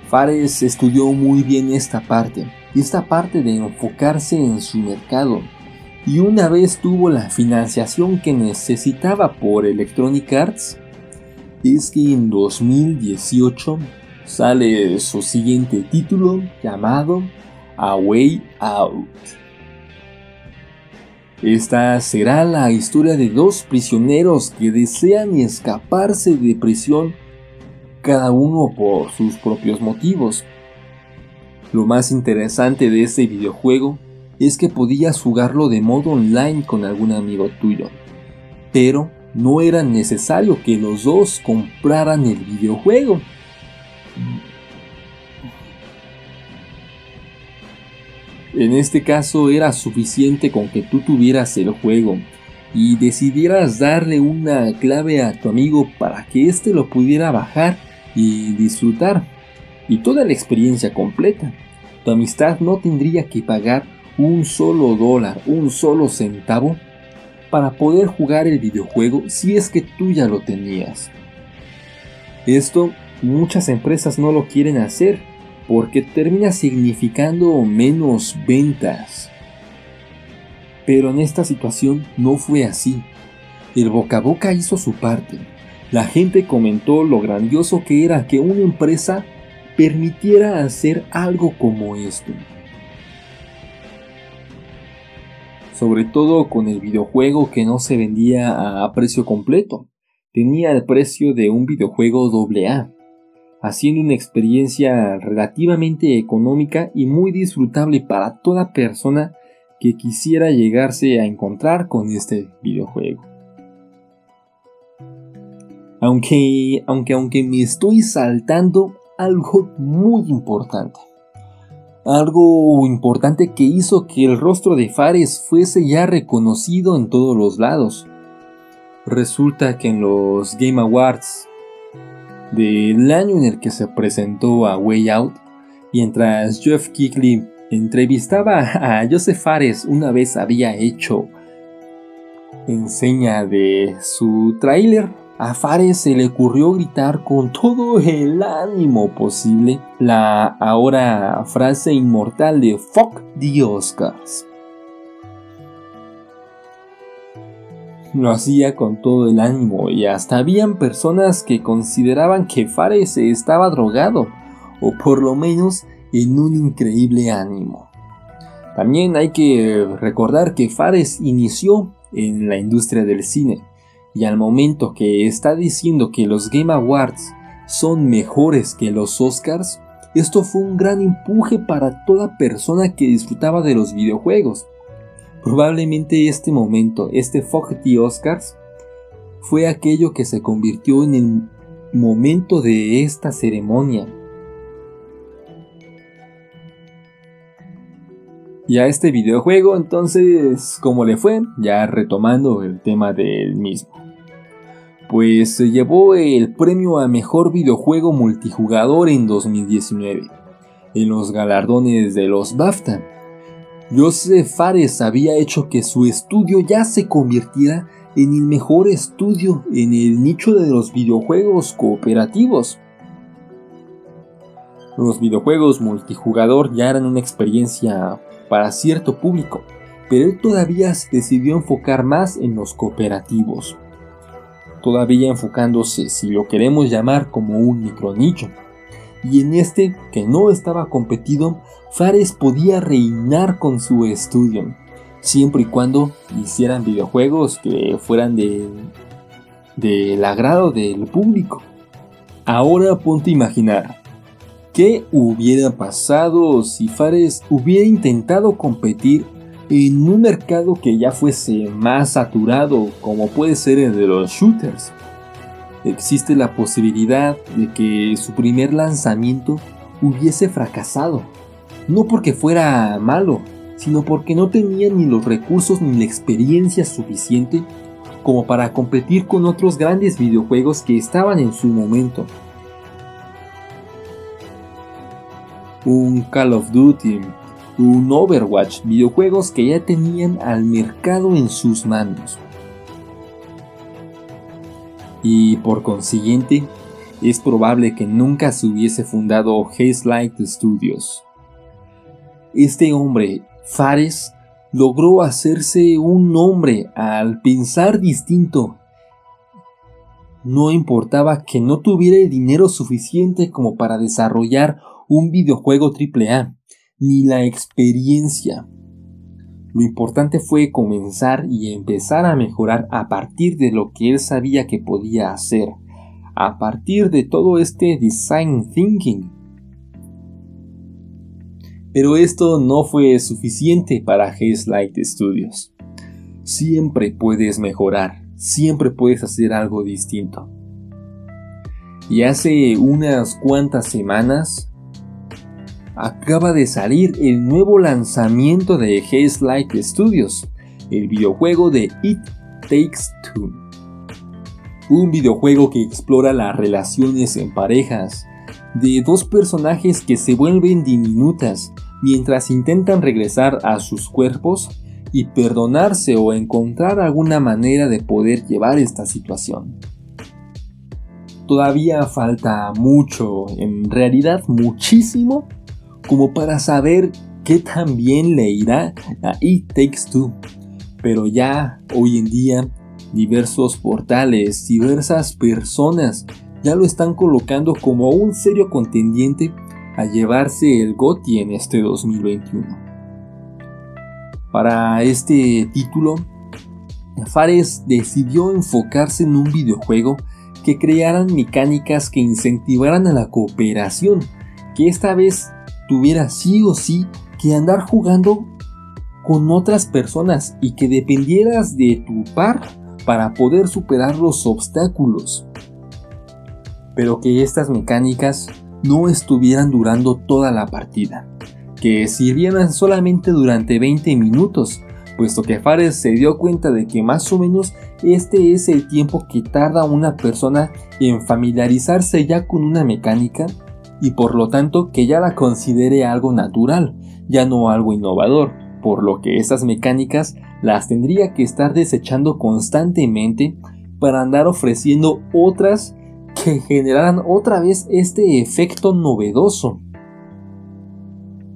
Fares 0.08 0.62
estudió 0.62 1.12
muy 1.12 1.42
bien 1.42 1.72
esta 1.72 2.00
parte, 2.00 2.46
esta 2.74 3.06
parte 3.06 3.42
de 3.42 3.56
enfocarse 3.56 4.36
en 4.36 4.60
su 4.60 4.78
mercado, 4.78 5.40
y 6.06 6.18
una 6.18 6.48
vez 6.48 6.78
tuvo 6.78 7.10
la 7.10 7.28
financiación 7.28 8.20
que 8.20 8.32
necesitaba 8.32 9.32
por 9.34 9.66
Electronic 9.66 10.32
Arts, 10.32 10.78
es 11.62 11.90
que 11.90 12.12
en 12.12 12.30
2018 12.30 13.78
sale 14.24 14.98
su 14.98 15.20
siguiente 15.20 15.82
título 15.82 16.42
llamado 16.62 17.22
A 17.76 17.96
Way 17.96 18.42
Out. 18.60 19.08
Esta 21.42 22.00
será 22.00 22.44
la 22.44 22.70
historia 22.70 23.16
de 23.16 23.28
dos 23.28 23.62
prisioneros 23.62 24.50
que 24.50 24.70
desean 24.70 25.36
escaparse 25.36 26.34
de 26.34 26.54
prisión, 26.54 27.14
cada 28.02 28.30
uno 28.30 28.74
por 28.74 29.10
sus 29.10 29.36
propios 29.36 29.80
motivos. 29.80 30.44
Lo 31.72 31.86
más 31.86 32.10
interesante 32.10 32.90
de 32.90 33.02
este 33.02 33.26
videojuego 33.26 33.98
es 34.40 34.56
que 34.56 34.70
podías 34.70 35.20
jugarlo 35.20 35.68
de 35.68 35.82
modo 35.82 36.12
online 36.12 36.64
con 36.64 36.84
algún 36.84 37.12
amigo 37.12 37.50
tuyo, 37.60 37.90
pero 38.72 39.10
no 39.34 39.60
era 39.60 39.82
necesario 39.82 40.60
que 40.62 40.78
los 40.78 41.04
dos 41.04 41.40
compraran 41.44 42.26
el 42.26 42.38
videojuego. 42.38 43.20
En 48.54 48.72
este 48.72 49.02
caso 49.02 49.50
era 49.50 49.72
suficiente 49.72 50.50
con 50.50 50.68
que 50.68 50.82
tú 50.82 51.00
tuvieras 51.00 51.56
el 51.58 51.70
juego 51.70 52.18
y 52.74 52.96
decidieras 52.96 53.78
darle 53.78 54.20
una 54.20 54.72
clave 54.78 55.22
a 55.22 55.38
tu 55.38 55.50
amigo 55.50 55.88
para 55.98 56.26
que 56.26 56.48
éste 56.48 56.72
lo 56.72 56.88
pudiera 56.88 57.30
bajar 57.30 57.78
y 58.14 58.52
disfrutar 58.54 59.28
y 59.86 59.98
toda 59.98 60.24
la 60.24 60.32
experiencia 60.32 60.94
completa. 60.94 61.52
Tu 62.04 62.10
amistad 62.10 62.58
no 62.60 62.78
tendría 62.78 63.28
que 63.28 63.42
pagar 63.42 63.99
un 64.18 64.44
solo 64.44 64.96
dólar, 64.96 65.40
un 65.46 65.70
solo 65.70 66.08
centavo 66.08 66.76
para 67.50 67.72
poder 67.72 68.06
jugar 68.06 68.46
el 68.46 68.58
videojuego 68.58 69.24
si 69.28 69.56
es 69.56 69.68
que 69.68 69.82
tú 69.82 70.12
ya 70.12 70.28
lo 70.28 70.40
tenías. 70.40 71.10
Esto 72.46 72.92
muchas 73.22 73.68
empresas 73.68 74.18
no 74.18 74.32
lo 74.32 74.46
quieren 74.46 74.78
hacer 74.78 75.20
porque 75.68 76.02
termina 76.02 76.52
significando 76.52 77.62
menos 77.62 78.36
ventas. 78.46 79.30
Pero 80.86 81.10
en 81.10 81.20
esta 81.20 81.44
situación 81.44 82.04
no 82.16 82.36
fue 82.36 82.64
así. 82.64 83.02
El 83.76 83.90
boca 83.90 84.16
a 84.16 84.20
boca 84.20 84.52
hizo 84.52 84.76
su 84.76 84.94
parte. 84.94 85.38
La 85.92 86.04
gente 86.04 86.46
comentó 86.46 87.04
lo 87.04 87.20
grandioso 87.20 87.84
que 87.84 88.04
era 88.04 88.26
que 88.26 88.40
una 88.40 88.62
empresa 88.62 89.24
permitiera 89.76 90.64
hacer 90.64 91.04
algo 91.10 91.52
como 91.56 91.94
esto. 91.96 92.32
Sobre 95.80 96.04
todo 96.04 96.50
con 96.50 96.68
el 96.68 96.78
videojuego 96.78 97.50
que 97.50 97.64
no 97.64 97.78
se 97.78 97.96
vendía 97.96 98.84
a 98.84 98.92
precio 98.92 99.24
completo, 99.24 99.88
tenía 100.30 100.72
el 100.72 100.84
precio 100.84 101.32
de 101.32 101.48
un 101.48 101.64
videojuego 101.64 102.30
AA, 102.54 102.92
haciendo 103.62 104.02
una 104.02 104.12
experiencia 104.12 105.16
relativamente 105.16 106.18
económica 106.18 106.90
y 106.94 107.06
muy 107.06 107.32
disfrutable 107.32 108.02
para 108.02 108.42
toda 108.42 108.74
persona 108.74 109.32
que 109.80 109.94
quisiera 109.94 110.50
llegarse 110.50 111.18
a 111.18 111.24
encontrar 111.24 111.88
con 111.88 112.10
este 112.10 112.50
videojuego. 112.62 113.22
Aunque, 116.02 116.84
aunque, 116.86 117.14
aunque 117.14 117.42
me 117.42 117.62
estoy 117.62 118.02
saltando 118.02 118.96
algo 119.16 119.70
muy 119.78 120.28
importante. 120.28 121.00
Algo 122.06 122.86
importante 122.86 123.52
que 123.52 123.64
hizo 123.64 124.06
que 124.06 124.24
el 124.24 124.40
rostro 124.40 124.74
de 124.74 124.88
Fares 124.88 125.44
fuese 125.46 125.86
ya 125.86 126.06
reconocido 126.06 126.96
en 126.96 127.10
todos 127.10 127.36
los 127.36 127.58
lados. 127.58 128.06
Resulta 129.04 129.76
que 129.76 129.88
en 129.88 130.00
los 130.00 130.56
Game 130.56 130.80
Awards 130.80 131.46
del 132.52 133.10
año 133.12 133.36
en 133.36 133.44
el 133.44 133.60
que 133.60 133.70
se 133.70 133.86
presentó 133.86 134.66
a 134.66 134.78
Way 134.78 135.10
Out, 135.10 135.34
mientras 135.92 136.62
Jeff 136.62 136.88
Kickley 136.88 137.46
entrevistaba 137.70 138.60
a 138.60 139.06
Joseph 139.08 139.38
Fares 139.38 139.84
una 139.84 140.10
vez 140.10 140.36
había 140.36 140.74
hecho 140.74 141.28
enseña 142.66 143.44
de 143.46 143.96
su 144.00 144.56
tráiler 144.60 145.08
a 145.40 145.54
Fares 145.54 145.96
se 145.96 146.14
le 146.14 146.26
ocurrió 146.26 146.74
gritar 146.74 147.24
con 147.24 147.50
todo 147.50 147.98
el 147.98 148.42
ánimo 148.42 149.08
posible 149.14 149.80
la 149.98 150.44
ahora 150.44 151.46
frase 151.46 151.94
inmortal 151.94 152.60
de 152.60 152.76
Fuck 152.76 153.22
the 153.38 153.62
Oscars. 153.62 154.46
Lo 158.12 158.30
hacía 158.30 158.76
con 158.76 159.00
todo 159.00 159.30
el 159.30 159.40
ánimo 159.40 159.88
y 159.88 160.04
hasta 160.04 160.36
habían 160.36 160.78
personas 160.78 161.42
que 161.42 161.62
consideraban 161.62 162.46
que 162.46 162.68
Fares 162.68 163.16
estaba 163.16 163.70
drogado 163.70 164.28
o 164.82 164.92
por 165.02 165.22
lo 165.22 165.34
menos 165.36 165.86
en 166.12 166.38
un 166.38 166.54
increíble 166.54 167.30
ánimo. 167.30 167.88
También 168.76 169.16
hay 169.16 169.30
que 169.30 169.88
recordar 169.98 170.52
que 170.52 170.68
Fares 170.68 171.18
inició 171.18 171.94
en 172.12 172.46
la 172.46 172.58
industria 172.58 173.06
del 173.06 173.24
cine 173.24 173.69
y 174.14 174.24
al 174.24 174.36
momento 174.36 174.92
que 174.94 175.26
está 175.26 175.54
diciendo 175.54 176.10
que 176.10 176.26
los 176.26 176.50
Game 176.50 176.72
Awards 176.72 177.32
son 177.66 178.08
mejores 178.08 178.74
que 178.74 178.90
los 178.90 179.20
Oscars, 179.20 179.80
esto 180.14 180.42
fue 180.42 180.62
un 180.62 180.76
gran 180.76 181.00
empuje 181.00 181.58
para 181.58 182.04
toda 182.04 182.36
persona 182.36 182.94
que 182.96 183.06
disfrutaba 183.06 183.62
de 183.62 183.76
los 183.76 183.94
videojuegos. 183.94 184.66
Probablemente 185.44 186.26
este 186.28 186.50
momento, 186.50 187.08
este 187.12 187.42
Fogerty 187.42 187.96
Oscars, 187.96 188.56
fue 189.40 189.68
aquello 189.68 190.12
que 190.12 190.24
se 190.24 190.42
convirtió 190.42 191.04
en 191.04 191.14
el 191.14 191.48
momento 191.92 192.60
de 192.60 193.04
esta 193.04 193.30
ceremonia. 193.30 194.06
Y 198.66 198.78
a 198.78 198.86
este 198.86 199.10
videojuego 199.10 199.76
entonces, 199.76 200.78
¿cómo 200.80 201.04
le 201.04 201.16
fue? 201.16 201.40
Ya 201.58 201.86
retomando 201.86 202.62
el 202.62 202.80
tema 202.80 203.12
del 203.12 203.56
mismo 203.56 203.99
pues 205.10 205.56
se 205.56 205.72
llevó 205.72 206.14
el 206.14 206.54
premio 206.54 207.00
a 207.00 207.08
mejor 207.08 207.50
videojuego 207.50 208.12
multijugador 208.12 209.08
en 209.08 209.26
2019, 209.26 210.28
en 210.94 211.08
los 211.08 211.32
galardones 211.32 212.14
de 212.14 212.28
los 212.28 212.56
BAFTA. 212.56 213.02
Joseph 213.90 214.46
Fares 214.46 215.00
había 215.00 215.34
hecho 215.34 215.68
que 215.68 215.82
su 215.82 216.06
estudio 216.06 216.60
ya 216.60 216.84
se 216.84 217.08
convirtiera 217.08 217.88
en 218.14 218.34
el 218.34 218.42
mejor 218.42 218.86
estudio 218.86 219.64
en 219.72 219.92
el 219.94 220.22
nicho 220.22 220.54
de 220.54 220.70
los 220.70 220.92
videojuegos 220.92 221.72
cooperativos. 221.72 222.78
Los 224.96 225.18
videojuegos 225.18 225.80
multijugador 225.80 226.72
ya 226.72 226.88
eran 226.88 227.04
una 227.04 227.18
experiencia 227.18 228.20
para 228.48 228.70
cierto 228.70 229.18
público, 229.18 229.62
pero 230.08 230.26
él 230.26 230.40
todavía 230.40 230.94
se 230.94 231.08
decidió 231.10 231.56
enfocar 231.56 232.04
más 232.04 232.36
en 232.36 232.54
los 232.54 232.74
cooperativos 232.74 233.76
todavía 234.80 235.28
enfocándose, 235.28 236.08
si 236.08 236.30
lo 236.30 236.48
queremos 236.48 236.90
llamar, 236.90 237.30
como 237.30 237.58
un 237.58 237.82
micronicho. 237.82 238.48
Y 239.22 239.40
en 239.40 239.54
este, 239.54 239.96
que 240.12 240.26
no 240.26 240.50
estaba 240.50 240.86
competido, 240.86 241.60
Fares 241.92 242.32
podía 242.32 242.80
reinar 242.80 243.58
con 243.58 243.80
su 243.80 244.06
estudio, 244.06 244.74
siempre 245.20 245.62
y 245.62 245.66
cuando 245.66 246.12
hicieran 246.40 246.84
videojuegos 246.84 247.58
que 247.58 247.98
fueran 248.00 248.36
de 248.36 248.68
del 249.76 250.24
agrado 250.24 250.70
del 250.70 251.06
público. 251.06 251.62
Ahora 252.44 252.98
ponte 252.98 253.30
a 253.30 253.34
imaginar, 253.34 254.02
¿qué 254.72 255.04
hubiera 255.10 255.70
pasado 255.70 256.62
si 256.62 256.88
Fares 256.88 257.42
hubiera 257.48 257.86
intentado 257.86 258.56
competir 258.56 259.24
en 259.70 260.08
un 260.08 260.22
mercado 260.22 260.74
que 260.74 260.98
ya 260.98 261.12
fuese 261.12 261.68
más 261.68 262.10
saturado 262.10 262.88
como 263.00 263.28
puede 263.28 263.54
ser 263.54 263.78
el 263.78 263.96
de 263.96 264.06
los 264.08 264.32
shooters. 264.32 264.92
Existe 265.84 266.34
la 266.34 266.56
posibilidad 266.56 267.36
de 267.56 267.72
que 267.72 268.16
su 268.16 268.32
primer 268.32 268.74
lanzamiento 268.74 269.60
hubiese 270.02 270.48
fracasado, 270.48 271.22
no 271.86 272.04
porque 272.04 272.32
fuera 272.32 272.98
malo, 273.00 273.40
sino 273.76 274.02
porque 274.02 274.34
no 274.34 274.50
tenía 274.50 274.90
ni 274.90 275.06
los 275.06 275.24
recursos 275.24 275.80
ni 275.80 275.96
la 275.96 276.04
experiencia 276.04 276.84
suficiente 276.84 277.62
como 278.24 278.46
para 278.46 278.72
competir 278.72 279.26
con 279.26 279.46
otros 279.46 279.78
grandes 279.78 280.18
videojuegos 280.18 280.82
que 280.82 280.98
estaban 280.98 281.38
en 281.38 281.52
su 281.52 281.68
momento. 281.68 282.26
Un 285.86 286.22
Call 286.22 286.52
of 286.52 286.70
Duty, 286.72 287.20
un 287.80 288.12
Overwatch, 288.12 288.82
videojuegos 288.84 289.50
que 289.50 289.66
ya 289.66 289.84
tenían 289.84 290.38
al 290.42 290.64
mercado 290.64 291.34
en 291.34 291.48
sus 291.48 291.86
manos. 291.86 292.38
Y 295.22 295.56
por 295.58 295.82
consiguiente, 295.82 296.62
es 297.22 297.40
probable 297.40 297.94
que 297.94 298.06
nunca 298.06 298.52
se 298.52 298.66
hubiese 298.66 299.04
fundado 299.04 299.70
Light 300.04 300.38
Studios. 300.40 301.22
Este 302.52 302.92
hombre, 302.92 303.42
Fares, 303.64 304.32
logró 304.72 305.22
hacerse 305.22 305.96
un 305.98 306.32
nombre 306.32 306.90
al 306.94 307.40
pensar 307.40 308.00
distinto. 308.00 308.76
No 310.44 310.70
importaba 310.70 311.44
que 311.44 311.60
no 311.60 311.80
tuviera 311.80 312.16
el 312.18 312.28
dinero 312.28 312.68
suficiente 312.68 313.50
como 313.50 313.76
para 313.76 313.98
desarrollar 313.98 314.80
un 315.08 315.30
videojuego 315.30 315.92
AAA 315.92 316.59
ni 317.00 317.24
la 317.24 317.44
experiencia. 317.44 318.68
Lo 319.72 319.82
importante 319.82 320.38
fue 320.38 320.70
comenzar 320.70 321.46
y 321.48 321.72
empezar 321.72 322.26
a 322.26 322.36
mejorar 322.36 322.86
a 322.90 323.08
partir 323.08 323.56
de 323.56 323.72
lo 323.72 323.92
que 323.92 324.10
él 324.10 324.18
sabía 324.18 324.66
que 324.66 324.78
podía 324.78 325.32
hacer, 325.32 325.68
a 326.36 326.58
partir 326.58 327.10
de 327.10 327.24
todo 327.24 327.58
este 327.58 327.98
design 327.98 328.70
thinking. 328.70 329.32
Pero 331.92 332.16
esto 332.16 332.60
no 332.60 332.84
fue 332.84 333.18
suficiente 333.18 334.02
para 334.04 334.28
Haze 334.28 334.64
Light 334.66 334.96
Studios. 334.98 335.72
Siempre 336.42 337.12
puedes 337.12 337.58
mejorar, 337.58 338.22
siempre 338.36 338.90
puedes 338.90 339.22
hacer 339.22 339.52
algo 339.52 339.82
distinto. 339.82 340.50
Y 342.10 342.22
hace 342.22 342.76
unas 342.76 343.36
cuantas 343.36 343.86
semanas 343.86 344.69
acaba 346.00 346.52
de 346.52 346.66
salir 346.66 347.12
el 347.20 347.44
nuevo 347.46 347.78
lanzamiento 347.78 348.78
de 348.78 348.98
Haze 348.98 349.44
Light 349.44 349.74
Studios, 349.76 350.48
el 350.90 351.08
videojuego 351.08 351.70
de 351.70 351.90
It 352.02 352.18
Takes 352.62 353.10
Two. 353.22 353.50
Un 354.88 355.10
videojuego 355.10 355.70
que 355.70 355.82
explora 355.82 356.32
las 356.32 356.56
relaciones 356.56 357.36
en 357.36 357.54
parejas 357.54 358.26
de 358.74 359.02
dos 359.04 359.24
personajes 359.24 360.00
que 360.00 360.16
se 360.16 360.34
vuelven 360.34 360.84
diminutas 360.84 361.72
mientras 362.02 362.50
intentan 362.50 363.02
regresar 363.02 363.58
a 363.62 363.78
sus 363.80 364.08
cuerpos 364.08 364.82
y 365.12 365.24
perdonarse 365.24 366.16
o 366.16 366.32
encontrar 366.32 367.00
alguna 367.00 367.40
manera 367.40 367.88
de 367.88 368.00
poder 368.00 368.46
llevar 368.46 368.78
esta 368.78 369.06
situación. 369.06 369.76
Todavía 371.46 372.04
falta 372.04 372.72
mucho, 372.78 373.46
en 373.58 373.90
realidad 373.90 374.44
muchísimo, 374.46 375.48
como 376.10 376.34
para 376.34 376.58
saber 376.58 377.12
qué 377.44 377.60
tan 377.60 377.96
bien 377.96 378.34
le 378.34 378.50
irá 378.50 378.92
a 379.22 379.34
It 379.40 379.68
Takes 379.68 380.10
Two. 380.10 380.34
Pero 381.00 381.28
ya 381.28 381.80
hoy 381.94 382.18
en 382.18 382.24
día 382.24 382.68
diversos 383.12 383.76
portales, 383.76 384.66
diversas 384.66 385.36
personas 385.36 386.26
ya 386.64 386.74
lo 386.74 386.84
están 386.84 387.14
colocando 387.14 387.74
como 387.80 388.10
un 388.10 388.34
serio 388.34 388.70
contendiente 388.70 389.54
a 389.96 390.04
llevarse 390.04 390.82
el 390.82 390.94
GOTY 390.94 391.38
en 391.38 391.52
este 391.52 391.80
2021. 391.80 392.66
Para 394.50 395.04
este 395.04 395.70
título, 395.72 396.16
Fares 397.26 397.84
decidió 397.86 398.50
enfocarse 398.50 399.22
en 399.22 399.36
un 399.36 399.44
videojuego 399.44 400.16
que 400.64 400.76
crearan 400.76 401.32
mecánicas 401.32 402.10
que 402.10 402.18
incentivaran 402.18 403.06
a 403.06 403.12
la 403.12 403.30
cooperación, 403.30 404.18
que 404.74 404.88
esta 404.88 405.14
vez 405.14 405.52
tuviera 405.90 406.28
sí 406.28 406.62
o 406.62 406.72
sí 406.72 407.04
que 407.42 407.52
andar 407.52 407.80
jugando 407.80 408.46
con 409.26 409.50
otras 409.50 409.86
personas 409.86 410.56
y 410.60 410.76
que 410.76 410.88
dependieras 410.88 411.76
de 411.76 412.04
tu 412.06 412.22
par 412.32 412.60
para 413.04 413.34
poder 413.34 413.66
superar 413.66 414.16
los 414.16 414.46
obstáculos. 414.46 415.46
Pero 416.94 417.20
que 417.20 417.42
estas 417.42 417.68
mecánicas 417.68 418.46
no 418.84 419.08
estuvieran 419.08 419.72
durando 419.72 420.14
toda 420.14 420.52
la 420.52 420.66
partida 420.66 421.26
que 421.80 422.06
sirvieran 422.08 422.72
solamente 422.72 423.32
durante 423.32 423.78
20 423.78 424.14
minutos, 424.14 424.82
puesto 425.16 425.42
que 425.42 425.60
Fares 425.60 425.96
se 425.96 426.10
dio 426.10 426.38
cuenta 426.38 426.70
de 426.70 426.86
que 426.86 427.02
más 427.02 427.32
o 427.32 427.38
menos 427.38 427.74
este 428.02 428.52
es 428.52 428.68
el 428.68 428.86
tiempo 428.86 429.26
que 429.28 429.42
tarda 429.42 429.84
una 429.84 430.16
persona 430.16 430.70
en 431.00 431.26
familiarizarse 431.26 432.26
ya 432.26 432.46
con 432.46 432.62
una 432.62 432.84
mecánica 432.84 433.46
y 434.00 434.12
por 434.12 434.34
lo 434.34 434.48
tanto 434.48 434.90
que 434.92 435.06
ya 435.06 435.20
la 435.20 435.34
considere 435.34 436.04
algo 436.04 436.32
natural, 436.32 436.96
ya 437.28 437.46
no 437.46 437.70
algo 437.70 437.92
innovador, 437.92 438.52
por 438.82 439.02
lo 439.02 439.20
que 439.20 439.36
esas 439.36 439.64
mecánicas 439.64 440.36
las 440.62 440.88
tendría 440.88 441.34
que 441.34 441.42
estar 441.42 441.74
desechando 441.74 442.38
constantemente 442.38 443.58
para 443.98 444.22
andar 444.22 444.46
ofreciendo 444.46 445.20
otras 445.32 445.94
que 446.42 446.60
generaran 446.60 447.20
otra 447.26 447.60
vez 447.60 447.86
este 447.90 448.40
efecto 448.40 448.94
novedoso. 448.94 449.80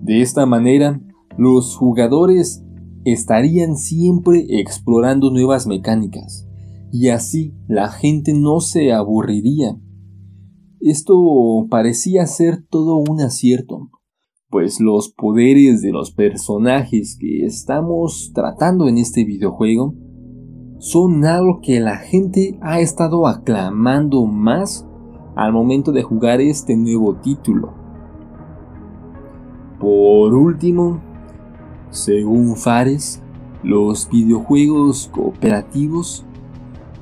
De 0.02 0.20
esta 0.20 0.44
manera, 0.44 1.00
los 1.38 1.76
jugadores 1.76 2.62
estarían 3.04 3.76
siempre 3.76 4.44
explorando 4.60 5.30
nuevas 5.30 5.66
mecánicas, 5.66 6.46
y 6.92 7.08
así 7.08 7.54
la 7.66 7.88
gente 7.88 8.32
no 8.34 8.60
se 8.60 8.92
aburriría. 8.92 9.76
Esto 10.86 11.66
parecía 11.70 12.26
ser 12.26 12.62
todo 12.68 12.96
un 12.96 13.22
acierto, 13.22 13.88
pues 14.50 14.80
los 14.80 15.08
poderes 15.08 15.80
de 15.80 15.92
los 15.92 16.10
personajes 16.10 17.16
que 17.18 17.46
estamos 17.46 18.32
tratando 18.34 18.86
en 18.86 18.98
este 18.98 19.24
videojuego 19.24 19.94
son 20.80 21.24
algo 21.24 21.60
que 21.62 21.80
la 21.80 21.96
gente 21.96 22.58
ha 22.60 22.80
estado 22.80 23.26
aclamando 23.26 24.26
más 24.26 24.86
al 25.36 25.54
momento 25.54 25.90
de 25.90 26.02
jugar 26.02 26.42
este 26.42 26.76
nuevo 26.76 27.16
título. 27.16 27.72
Por 29.80 30.34
último, 30.34 31.00
según 31.88 32.56
Fares, 32.56 33.22
los 33.62 34.06
videojuegos 34.10 35.08
cooperativos 35.14 36.26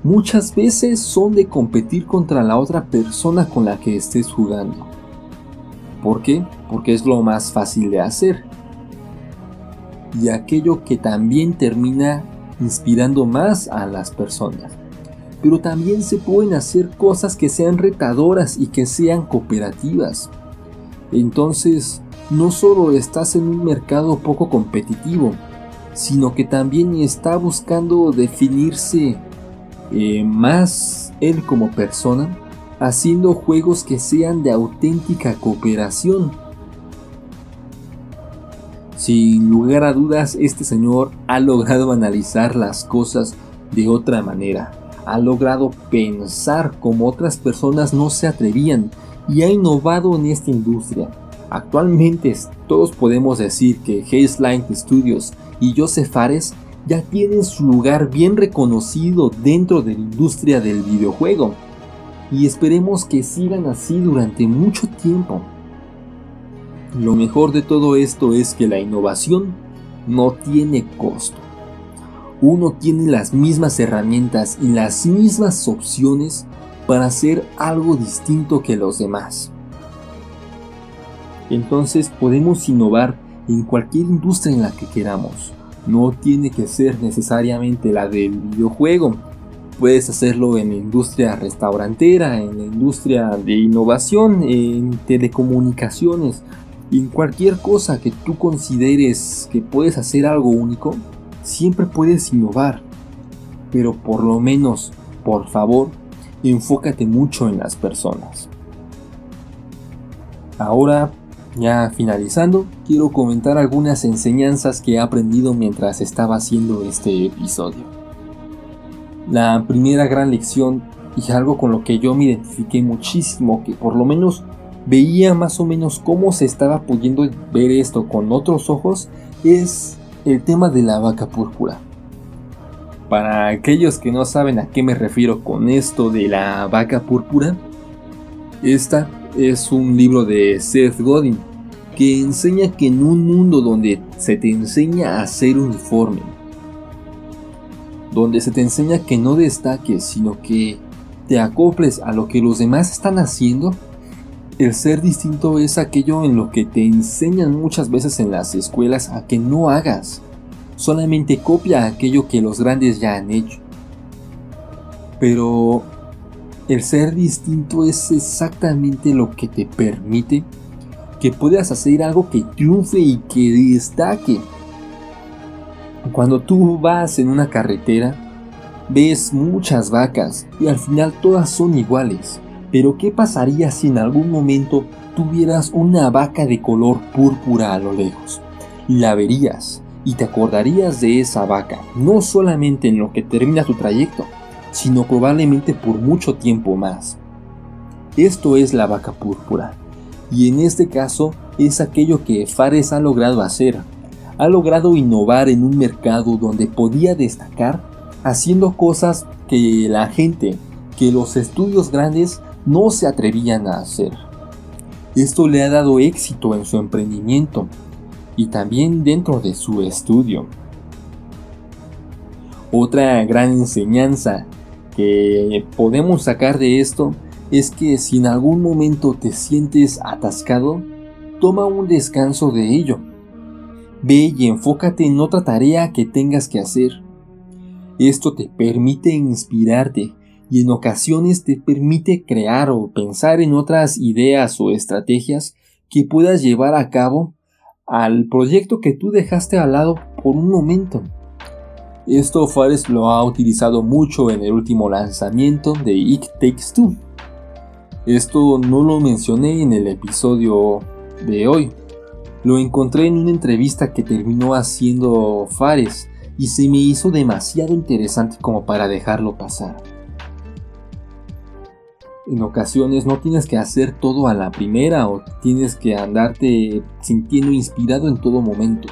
muchas 0.02 0.54
veces 0.54 1.00
son 1.00 1.32
de 1.32 1.46
competir 1.46 2.06
contra 2.06 2.42
la 2.42 2.58
otra 2.58 2.84
persona 2.84 3.48
con 3.48 3.64
la 3.64 3.78
que 3.78 3.96
estés 3.96 4.28
jugando. 4.28 4.86
¿Por 6.02 6.22
qué? 6.22 6.44
Porque 6.68 6.92
es 6.94 7.06
lo 7.06 7.22
más 7.22 7.52
fácil 7.52 7.90
de 7.90 8.00
hacer. 8.00 8.44
Y 10.20 10.28
aquello 10.28 10.84
que 10.84 10.96
también 10.96 11.54
termina 11.54 12.24
inspirando 12.60 13.24
más 13.24 13.68
a 13.68 13.86
las 13.86 14.10
personas. 14.10 14.72
Pero 15.40 15.60
también 15.60 16.02
se 16.02 16.18
pueden 16.18 16.54
hacer 16.54 16.90
cosas 16.90 17.36
que 17.36 17.48
sean 17.48 17.78
retadoras 17.78 18.58
y 18.58 18.66
que 18.66 18.86
sean 18.86 19.22
cooperativas. 19.26 20.30
Entonces, 21.12 22.02
no 22.30 22.50
solo 22.50 22.92
estás 22.92 23.36
en 23.36 23.42
un 23.42 23.64
mercado 23.64 24.18
poco 24.18 24.48
competitivo, 24.48 25.32
sino 25.94 26.34
que 26.34 26.44
también 26.44 26.94
está 26.96 27.36
buscando 27.36 28.12
definirse 28.12 29.18
eh, 29.92 30.24
más 30.24 31.12
él 31.20 31.44
como 31.44 31.70
persona, 31.70 32.36
haciendo 32.80 33.34
juegos 33.34 33.84
que 33.84 33.98
sean 33.98 34.42
de 34.42 34.50
auténtica 34.50 35.34
cooperación. 35.34 36.32
Sin 38.96 39.50
lugar 39.50 39.84
a 39.84 39.92
dudas, 39.92 40.36
este 40.40 40.64
señor 40.64 41.10
ha 41.26 41.40
logrado 41.40 41.92
analizar 41.92 42.56
las 42.56 42.84
cosas 42.84 43.34
de 43.72 43.88
otra 43.88 44.22
manera, 44.22 44.72
ha 45.06 45.18
logrado 45.18 45.70
pensar 45.90 46.72
como 46.78 47.08
otras 47.08 47.36
personas 47.36 47.92
no 47.92 48.10
se 48.10 48.26
atrevían 48.26 48.90
y 49.28 49.42
ha 49.42 49.48
innovado 49.48 50.14
en 50.16 50.26
esta 50.26 50.50
industria 50.50 51.08
Actualmente 51.52 52.34
todos 52.66 52.92
podemos 52.92 53.36
decir 53.36 53.80
que 53.80 54.02
Haze 54.02 54.74
Studios 54.74 55.34
y 55.60 55.74
Joseph 55.76 56.10
Fares 56.10 56.54
ya 56.86 57.02
tienen 57.02 57.44
su 57.44 57.64
lugar 57.64 58.10
bien 58.10 58.36
reconocido 58.36 59.30
dentro 59.42 59.82
de 59.82 59.94
la 59.94 60.00
industria 60.00 60.60
del 60.60 60.82
videojuego 60.82 61.54
y 62.30 62.46
esperemos 62.46 63.04
que 63.04 63.22
sigan 63.22 63.66
así 63.66 63.98
durante 63.98 64.46
mucho 64.46 64.86
tiempo. 64.88 65.40
Lo 66.98 67.14
mejor 67.14 67.52
de 67.52 67.62
todo 67.62 67.96
esto 67.96 68.34
es 68.34 68.54
que 68.54 68.66
la 68.66 68.78
innovación 68.78 69.54
no 70.06 70.32
tiene 70.32 70.84
costo. 70.96 71.38
Uno 72.40 72.72
tiene 72.72 73.10
las 73.10 73.32
mismas 73.32 73.78
herramientas 73.78 74.58
y 74.60 74.68
las 74.68 75.06
mismas 75.06 75.68
opciones 75.68 76.46
para 76.86 77.06
hacer 77.06 77.46
algo 77.56 77.96
distinto 77.96 78.62
que 78.62 78.76
los 78.76 78.98
demás 78.98 79.52
entonces 81.54 82.10
podemos 82.20 82.68
innovar 82.68 83.18
en 83.48 83.62
cualquier 83.62 84.06
industria 84.06 84.54
en 84.54 84.62
la 84.62 84.70
que 84.70 84.86
queramos. 84.86 85.52
No 85.86 86.12
tiene 86.12 86.50
que 86.50 86.66
ser 86.66 87.02
necesariamente 87.02 87.92
la 87.92 88.08
del 88.08 88.30
videojuego. 88.30 89.16
Puedes 89.78 90.08
hacerlo 90.08 90.58
en 90.58 90.68
la 90.68 90.76
industria 90.76 91.34
restaurantera, 91.34 92.40
en 92.40 92.58
la 92.58 92.64
industria 92.64 93.30
de 93.30 93.54
innovación, 93.54 94.42
en 94.42 94.90
telecomunicaciones, 95.06 96.42
en 96.92 97.08
cualquier 97.08 97.58
cosa 97.58 98.00
que 98.00 98.10
tú 98.10 98.36
consideres 98.36 99.48
que 99.50 99.60
puedes 99.60 99.98
hacer 99.98 100.26
algo 100.26 100.50
único, 100.50 100.94
siempre 101.42 101.86
puedes 101.86 102.32
innovar. 102.32 102.82
Pero 103.72 103.94
por 103.94 104.22
lo 104.22 104.38
menos, 104.38 104.92
por 105.24 105.48
favor, 105.48 105.88
enfócate 106.44 107.06
mucho 107.06 107.48
en 107.48 107.58
las 107.58 107.76
personas. 107.76 108.48
Ahora 110.58 111.10
ya 111.56 111.90
finalizando, 111.90 112.66
quiero 112.86 113.10
comentar 113.10 113.58
algunas 113.58 114.04
enseñanzas 114.04 114.80
que 114.80 114.94
he 114.94 114.98
aprendido 114.98 115.54
mientras 115.54 116.00
estaba 116.00 116.36
haciendo 116.36 116.84
este 116.84 117.26
episodio. 117.26 117.84
La 119.30 119.64
primera 119.66 120.06
gran 120.06 120.30
lección 120.30 120.82
y 121.16 121.30
algo 121.32 121.58
con 121.58 121.70
lo 121.70 121.84
que 121.84 121.98
yo 121.98 122.14
me 122.14 122.24
identifiqué 122.24 122.82
muchísimo, 122.82 123.62
que 123.64 123.74
por 123.74 123.94
lo 123.94 124.04
menos 124.04 124.44
veía 124.86 125.34
más 125.34 125.60
o 125.60 125.66
menos 125.66 126.00
cómo 126.00 126.32
se 126.32 126.44
estaba 126.44 126.82
pudiendo 126.82 127.28
ver 127.52 127.70
esto 127.70 128.08
con 128.08 128.32
otros 128.32 128.70
ojos, 128.70 129.08
es 129.44 129.98
el 130.24 130.42
tema 130.42 130.70
de 130.70 130.82
la 130.82 130.98
vaca 130.98 131.28
púrpura. 131.28 131.78
Para 133.08 133.48
aquellos 133.48 133.98
que 133.98 134.10
no 134.10 134.24
saben 134.24 134.58
a 134.58 134.66
qué 134.66 134.82
me 134.82 134.94
refiero 134.94 135.44
con 135.44 135.68
esto 135.68 136.10
de 136.10 136.28
la 136.28 136.66
vaca 136.66 137.00
púrpura, 137.00 137.56
esta 138.62 139.08
es 139.36 139.72
un 139.72 139.96
libro 139.96 140.24
de 140.24 140.60
Seth 140.60 141.00
Godin 141.00 141.38
que 141.96 142.20
enseña 142.20 142.72
que 142.72 142.86
en 142.86 143.02
un 143.02 143.26
mundo 143.26 143.60
donde 143.60 144.00
se 144.18 144.36
te 144.36 144.50
enseña 144.50 145.20
a 145.20 145.26
ser 145.26 145.58
uniforme, 145.58 146.22
donde 148.12 148.40
se 148.40 148.50
te 148.50 148.60
enseña 148.60 149.00
que 149.00 149.18
no 149.18 149.36
destaques, 149.36 150.04
sino 150.04 150.40
que 150.40 150.78
te 151.28 151.38
acoples 151.38 152.00
a 152.00 152.12
lo 152.12 152.28
que 152.28 152.40
los 152.40 152.58
demás 152.58 152.90
están 152.92 153.18
haciendo, 153.18 153.74
el 154.58 154.74
ser 154.74 155.00
distinto 155.02 155.58
es 155.58 155.78
aquello 155.78 156.24
en 156.24 156.36
lo 156.36 156.50
que 156.50 156.64
te 156.64 156.84
enseñan 156.84 157.58
muchas 157.58 157.90
veces 157.90 158.20
en 158.20 158.30
las 158.30 158.54
escuelas 158.54 159.08
a 159.08 159.26
que 159.26 159.38
no 159.38 159.70
hagas. 159.70 160.22
Solamente 160.76 161.38
copia 161.38 161.86
aquello 161.86 162.28
que 162.28 162.42
los 162.42 162.60
grandes 162.60 163.00
ya 163.00 163.16
han 163.16 163.30
hecho. 163.30 163.58
Pero 165.18 165.82
el 166.68 166.82
ser 166.82 167.14
distinto 167.14 167.84
es 167.84 168.10
exactamente 168.10 169.12
lo 169.12 169.30
que 169.30 169.48
te 169.48 169.66
permite 169.66 170.44
que 171.20 171.32
puedas 171.32 171.70
hacer 171.70 172.02
algo 172.02 172.28
que 172.30 172.42
triunfe 172.56 172.98
y 172.98 173.16
que 173.32 173.72
destaque. 173.72 174.40
Cuando 176.10 176.40
tú 176.40 176.78
vas 176.78 177.18
en 177.20 177.28
una 177.28 177.48
carretera, 177.48 178.14
ves 178.88 179.32
muchas 179.32 179.90
vacas 179.90 180.46
y 180.58 180.66
al 180.66 180.78
final 180.78 181.12
todas 181.22 181.48
son 181.48 181.78
iguales. 181.78 182.40
Pero 182.72 182.96
¿qué 182.98 183.10
pasaría 183.10 183.70
si 183.70 183.86
en 183.86 183.98
algún 183.98 184.30
momento 184.30 184.84
tuvieras 185.14 185.70
una 185.72 186.10
vaca 186.10 186.44
de 186.46 186.60
color 186.60 187.00
púrpura 187.12 187.74
a 187.74 187.78
lo 187.78 187.92
lejos? 187.92 188.40
La 188.88 189.14
verías 189.14 189.82
y 190.04 190.14
te 190.14 190.24
acordarías 190.24 191.00
de 191.00 191.20
esa 191.20 191.44
vaca, 191.44 191.78
no 191.94 192.20
solamente 192.20 192.88
en 192.88 192.98
lo 192.98 193.12
que 193.12 193.22
termina 193.22 193.62
tu 193.62 193.74
trayecto, 193.74 194.26
sino 194.72 195.04
probablemente 195.04 195.74
por 195.74 195.96
mucho 195.96 196.34
tiempo 196.34 196.74
más. 196.74 197.16
Esto 198.16 198.56
es 198.56 198.74
la 198.74 198.86
vaca 198.86 199.12
púrpura 199.12 199.74
y 200.30 200.48
en 200.48 200.60
este 200.60 200.88
caso 200.88 201.32
es 201.58 201.80
aquello 201.80 202.24
que 202.24 202.46
Fares 202.46 202.92
ha 202.92 203.00
logrado 203.00 203.42
hacer. 203.42 203.78
Ha 204.38 204.48
logrado 204.48 204.96
innovar 204.96 205.48
en 205.48 205.62
un 205.62 205.78
mercado 205.78 206.36
donde 206.36 206.66
podía 206.66 207.14
destacar 207.14 207.82
haciendo 208.24 208.76
cosas 208.76 209.26
que 209.48 209.86
la 209.88 210.08
gente, 210.08 210.56
que 210.96 211.12
los 211.12 211.36
estudios 211.36 211.92
grandes 211.92 212.40
no 212.64 212.90
se 212.90 213.06
atrevían 213.06 213.66
a 213.66 213.78
hacer. 213.78 214.12
Esto 215.14 215.46
le 215.46 215.62
ha 215.62 215.68
dado 215.68 215.98
éxito 215.98 216.54
en 216.54 216.64
su 216.64 216.78
emprendimiento 216.78 217.66
y 218.36 218.46
también 218.46 219.04
dentro 219.04 219.40
de 219.40 219.54
su 219.54 219.82
estudio. 219.82 220.46
Otra 222.70 223.22
gran 223.26 223.52
enseñanza 223.52 224.46
que 224.96 225.64
podemos 225.76 226.22
sacar 226.22 226.58
de 226.58 226.80
esto 226.80 227.14
es 227.50 227.70
que 227.70 227.98
si 227.98 228.18
en 228.18 228.26
algún 228.26 228.62
momento 228.62 229.14
te 229.18 229.32
sientes 229.32 230.00
atascado, 230.04 230.82
toma 231.40 231.66
un 231.66 231.88
descanso 231.88 232.50
de 232.50 232.74
ello. 232.74 232.98
Ve 234.02 234.32
y 234.36 234.46
enfócate 234.46 235.06
en 235.06 235.20
otra 235.20 235.44
tarea 235.44 235.92
que 235.92 236.06
tengas 236.06 236.48
que 236.48 236.58
hacer. 236.58 237.02
Esto 237.98 238.34
te 238.34 238.48
permite 238.48 239.10
inspirarte 239.10 240.14
y 240.50 240.62
en 240.62 240.70
ocasiones 240.70 241.44
te 241.44 241.56
permite 241.56 242.24
crear 242.26 242.70
o 242.70 242.90
pensar 242.92 243.40
en 243.40 243.54
otras 243.54 243.98
ideas 243.98 244.60
o 244.60 244.70
estrategias 244.70 245.54
que 245.88 246.04
puedas 246.04 246.42
llevar 246.42 246.74
a 246.74 246.90
cabo 246.90 247.34
al 247.86 248.26
proyecto 248.28 248.80
que 248.80 248.92
tú 248.92 249.10
dejaste 249.10 249.58
al 249.58 249.72
lado 249.72 249.96
por 250.22 250.36
un 250.36 250.50
momento. 250.50 251.02
Esto 252.06 252.46
Fares 252.48 252.88
lo 252.88 253.10
ha 253.10 253.24
utilizado 253.24 253.82
mucho 253.82 254.30
en 254.30 254.42
el 254.42 254.52
último 254.52 254.90
lanzamiento 254.90 255.72
de 255.84 255.92
It 255.92 256.26
Takes 256.40 256.72
Two 256.74 256.96
esto 258.04 258.58
no 258.58 258.82
lo 258.82 258.98
mencioné 258.98 259.62
en 259.62 259.72
el 259.72 259.86
episodio 259.86 260.80
de 261.24 261.46
hoy. 261.46 261.70
Lo 262.42 262.58
encontré 262.58 263.06
en 263.06 263.16
una 263.16 263.30
entrevista 263.30 263.92
que 263.92 264.02
terminó 264.02 264.54
haciendo 264.54 265.46
Fares 265.48 266.08
y 266.36 266.48
se 266.48 266.68
me 266.68 266.78
hizo 266.78 267.12
demasiado 267.12 267.72
interesante 267.72 268.38
como 268.40 268.66
para 268.66 268.88
dejarlo 268.88 269.38
pasar. 269.38 269.76
En 272.26 272.42
ocasiones 272.42 273.06
no 273.06 273.20
tienes 273.20 273.46
que 273.46 273.56
hacer 273.56 273.92
todo 274.00 274.26
a 274.26 274.34
la 274.34 274.50
primera 274.50 275.08
o 275.08 275.22
tienes 275.40 275.76
que 275.76 275.94
andarte 275.94 276.82
sintiendo 277.02 277.52
inspirado 277.52 278.08
en 278.08 278.20
todo 278.20 278.40
momento. 278.40 278.88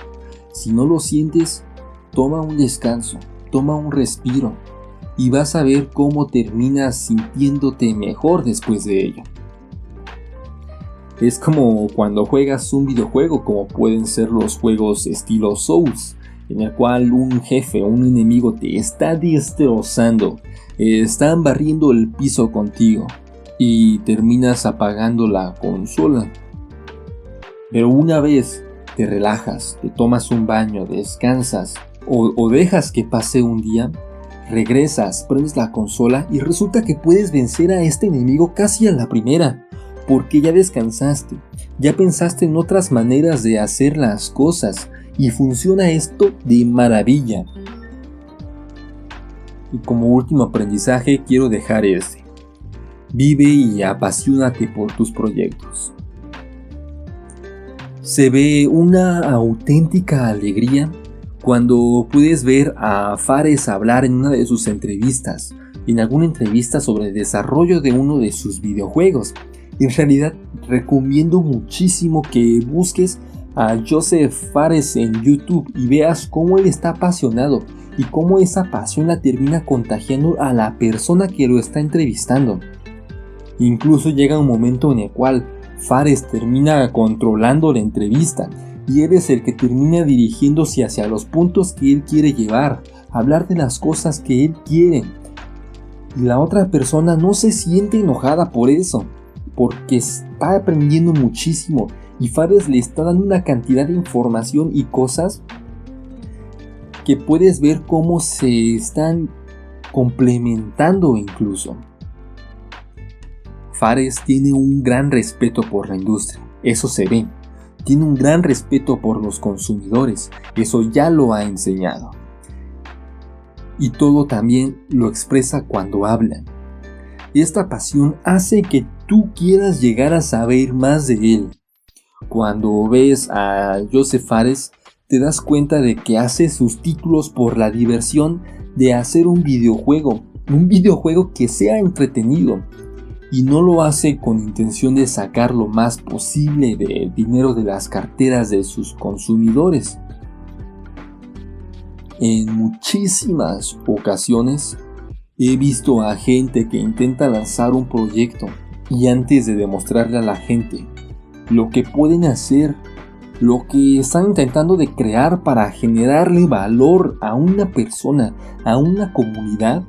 Si 0.53 0.73
no 0.73 0.87
lo 0.87 1.01
sientes, 1.01 1.65
toma 2.13 2.41
un 2.41 2.57
descanso, 2.57 3.19
toma 3.51 3.77
un 3.77 3.93
respiro, 3.93 4.53
y 5.17 5.29
vas 5.31 5.55
a 5.55 5.63
ver 5.63 5.89
cómo 5.91 6.27
terminas 6.27 6.97
sintiéndote 6.97 7.95
mejor 7.95 8.45
después 8.45 8.85
de 8.85 9.05
ello. 9.05 9.23
Es 11.21 11.39
como 11.39 11.87
cuando 11.89 12.25
juegas 12.25 12.73
un 12.73 12.87
videojuego 12.87 13.45
como 13.45 13.69
pueden 13.69 14.07
ser 14.07 14.31
los 14.31 14.59
juegos 14.59 15.07
estilo 15.07 15.55
Souls, 15.57 16.17
en 16.49 16.63
el 16.63 16.73
cual 16.73 17.13
un 17.13 17.43
jefe 17.43 17.83
un 17.83 18.07
enemigo 18.07 18.55
te 18.55 18.77
está 18.77 19.15
destrozando, 19.15 20.37
están 20.79 21.43
barriendo 21.43 21.93
el 21.93 22.09
piso 22.09 22.51
contigo 22.51 23.07
y 23.59 23.99
terminas 23.99 24.65
apagando 24.65 25.27
la 25.27 25.55
consola. 25.55 26.33
Pero 27.71 27.91
una 27.91 28.21
vez 28.21 28.65
te 28.97 29.05
relajas, 29.05 29.79
te 29.83 29.91
tomas 29.91 30.31
un 30.31 30.47
baño, 30.47 30.87
descansas 30.87 31.75
o, 32.13 32.51
dejas 32.51 32.91
que 32.91 33.05
pase 33.05 33.43
un 33.43 33.63
día, 33.63 33.91
Regresas, 34.51 35.25
prendes 35.29 35.57
la 35.57 35.71
consola 35.71 36.27
y 36.29 36.41
resulta 36.41 36.83
que 36.83 36.97
puedes 36.97 37.31
vencer 37.31 37.71
a 37.71 37.83
este 37.83 38.09
enemigo 38.09 38.53
casi 38.53 38.89
a 38.89 38.93
la 38.93 39.09
primera, 39.09 39.65
porque 40.09 40.41
ya 40.41 40.51
descansaste, 40.51 41.37
ya 41.79 41.93
pensaste 41.93 42.47
en 42.47 42.57
otras 42.57 42.91
maneras 42.91 43.45
de 43.45 43.61
hacer 43.61 43.97
las 43.97 44.29
cosas 44.29 44.91
y 45.17 45.31
funciona 45.31 45.93
esto 45.93 46.33
de 46.45 46.65
maravilla. 46.65 47.45
Y 49.73 49.79
como 49.79 50.09
último 50.09 50.43
aprendizaje 50.43 51.23
quiero 51.25 51.49
dejar 51.49 51.87
este. 51.87 52.25
Vive 53.13 53.45
y 53.45 53.85
apasionate 53.85 54.67
por 54.67 54.91
tus 54.97 55.13
proyectos. 55.13 55.93
Se 58.03 58.31
ve 58.31 58.67
una 58.67 59.21
auténtica 59.21 60.27
alegría 60.27 60.91
cuando 61.43 62.07
puedes 62.11 62.45
ver 62.45 62.75
a 62.77 63.17
Fares 63.17 63.69
hablar 63.69 64.05
en 64.05 64.15
una 64.15 64.31
de 64.31 64.45
sus 64.45 64.67
entrevistas, 64.67 65.55
en 65.87 66.01
alguna 66.01 66.27
entrevista 66.27 66.81
sobre 66.81 67.09
el 67.09 67.15
desarrollo 67.15 67.81
de 67.81 67.93
uno 67.93 68.19
de 68.19 68.33
sus 68.33 68.61
videojuegos. 68.61 69.35
En 69.79 69.91
realidad 69.91 70.35
recomiendo 70.69 71.41
muchísimo 71.41 72.23
que 72.23 72.61
busques 72.67 73.19
a 73.55 73.79
Joseph 73.89 74.33
Fares 74.53 74.97
en 74.97 75.23
YouTube 75.23 75.71
y 75.75 75.87
veas 75.87 76.27
cómo 76.27 76.59
él 76.59 76.67
está 76.67 76.91
apasionado 76.91 77.63
y 77.97 78.05
cómo 78.05 78.39
esa 78.39 78.71
pasión 78.71 79.07
la 79.07 79.21
termina 79.21 79.65
contagiando 79.65 80.41
a 80.41 80.53
la 80.53 80.79
persona 80.79 81.27
que 81.27 81.49
lo 81.49 81.59
está 81.59 81.81
entrevistando. 81.81 82.61
Incluso 83.59 84.11
llega 84.11 84.39
un 84.39 84.47
momento 84.47 84.93
en 84.93 85.01
el 85.01 85.11
cual 85.11 85.47
Fares 85.79 86.27
termina 86.29 86.93
controlando 86.93 87.73
la 87.73 87.81
entrevista 87.81 88.51
y 88.91 89.03
eres 89.03 89.31
el 89.31 89.45
que 89.45 89.53
termina 89.53 90.03
dirigiéndose 90.03 90.85
hacia 90.85 91.07
los 91.07 91.25
puntos 91.25 91.73
que 91.73 91.93
él 91.93 92.03
quiere 92.03 92.33
llevar, 92.33 92.83
hablar 93.11 93.47
de 93.47 93.55
las 93.55 93.79
cosas 93.79 94.19
que 94.19 94.45
él 94.45 94.57
quiere. 94.65 95.05
Y 96.17 96.23
la 96.23 96.41
otra 96.41 96.73
persona 96.73 97.17
no 97.17 97.33
se 97.33 97.53
siente 97.53 98.01
enojada 98.01 98.51
por 98.51 98.69
eso, 98.69 99.05
porque 99.55 99.97
está 99.97 100.57
aprendiendo 100.57 101.13
muchísimo 101.13 101.87
y 102.19 102.29
Fares 102.29 102.69
le 102.69 102.79
está 102.79 103.05
dando 103.05 103.25
una 103.25 103.45
cantidad 103.45 103.87
de 103.87 103.95
información 103.95 104.71
y 104.75 104.85
cosas 104.85 105.41
que 107.05 107.17
puedes 107.17 107.61
ver 107.61 107.83
cómo 107.83 108.19
se 108.19 108.75
están 108.75 109.31
complementando 109.93 111.17
incluso. 111.17 111.77
Fares 113.73 114.17
tiene 114.27 114.53
un 114.53 114.83
gran 114.83 115.13
respeto 115.13 115.63
por 115.63 115.89
la 115.89 115.97
industria, 115.97 116.43
eso 116.65 116.89
se 116.89 117.07
ve 117.07 117.27
tiene 117.85 118.05
un 118.05 118.15
gran 118.15 118.43
respeto 118.43 119.01
por 119.01 119.23
los 119.23 119.39
consumidores, 119.39 120.31
eso 120.57 120.83
ya 120.83 121.11
lo 121.11 121.33
ha 121.33 121.45
enseñado. 121.45 122.11
Y 123.79 123.91
todo 123.91 124.27
también 124.27 124.85
lo 124.89 125.09
expresa 125.09 125.65
cuando 125.65 126.07
habla. 126.07 126.45
Esta 127.33 127.69
pasión 127.69 128.17
hace 128.25 128.63
que 128.63 128.87
tú 129.07 129.31
quieras 129.35 129.81
llegar 129.81 130.13
a 130.13 130.21
saber 130.21 130.73
más 130.73 131.07
de 131.07 131.15
él. 131.15 131.51
Cuando 132.29 132.89
ves 132.89 133.31
a 133.31 133.81
Joseph 133.91 134.27
Fares, 134.27 134.73
te 135.09 135.19
das 135.19 135.41
cuenta 135.41 135.81
de 135.81 135.97
que 135.97 136.19
hace 136.19 136.49
sus 136.49 136.83
títulos 136.83 137.31
por 137.31 137.57
la 137.57 137.71
diversión 137.71 138.43
de 138.77 138.95
hacer 138.95 139.27
un 139.27 139.43
videojuego, 139.43 140.23
un 140.49 140.69
videojuego 140.69 141.33
que 141.33 141.49
sea 141.49 141.79
entretenido, 141.79 142.63
y 143.33 143.43
no 143.43 143.63
lo 143.63 143.83
hace 143.83 144.19
con 144.19 144.39
intención 144.41 144.95
de 144.95 145.07
sacar 145.07 145.55
lo 145.55 145.69
más 145.69 145.99
posible 145.99 146.77
del 146.77 147.15
dinero 147.15 147.55
de 147.55 147.65
las 147.65 147.89
carteras 147.89 148.51
de 148.51 148.65
sus 148.65 148.95
consumidores. 148.95 149.99
En 152.19 152.53
muchísimas 152.55 153.79
ocasiones 153.87 154.77
he 155.39 155.57
visto 155.57 156.03
a 156.03 156.17
gente 156.17 156.69
que 156.69 156.77
intenta 156.77 157.29
lanzar 157.29 157.73
un 157.73 157.87
proyecto 157.87 158.47
y 158.91 159.07
antes 159.07 159.47
de 159.47 159.55
demostrarle 159.55 160.19
a 160.19 160.23
la 160.23 160.37
gente 160.37 160.87
lo 161.49 161.71
que 161.71 161.83
pueden 161.83 162.25
hacer, 162.25 162.75
lo 163.41 163.67
que 163.67 163.99
están 163.99 164.27
intentando 164.27 164.77
de 164.77 164.95
crear 164.95 165.43
para 165.43 165.71
generarle 165.71 166.47
valor 166.47 167.17
a 167.21 167.35
una 167.35 167.73
persona, 167.73 168.35
a 168.65 168.77
una 168.77 169.13
comunidad, 169.13 169.85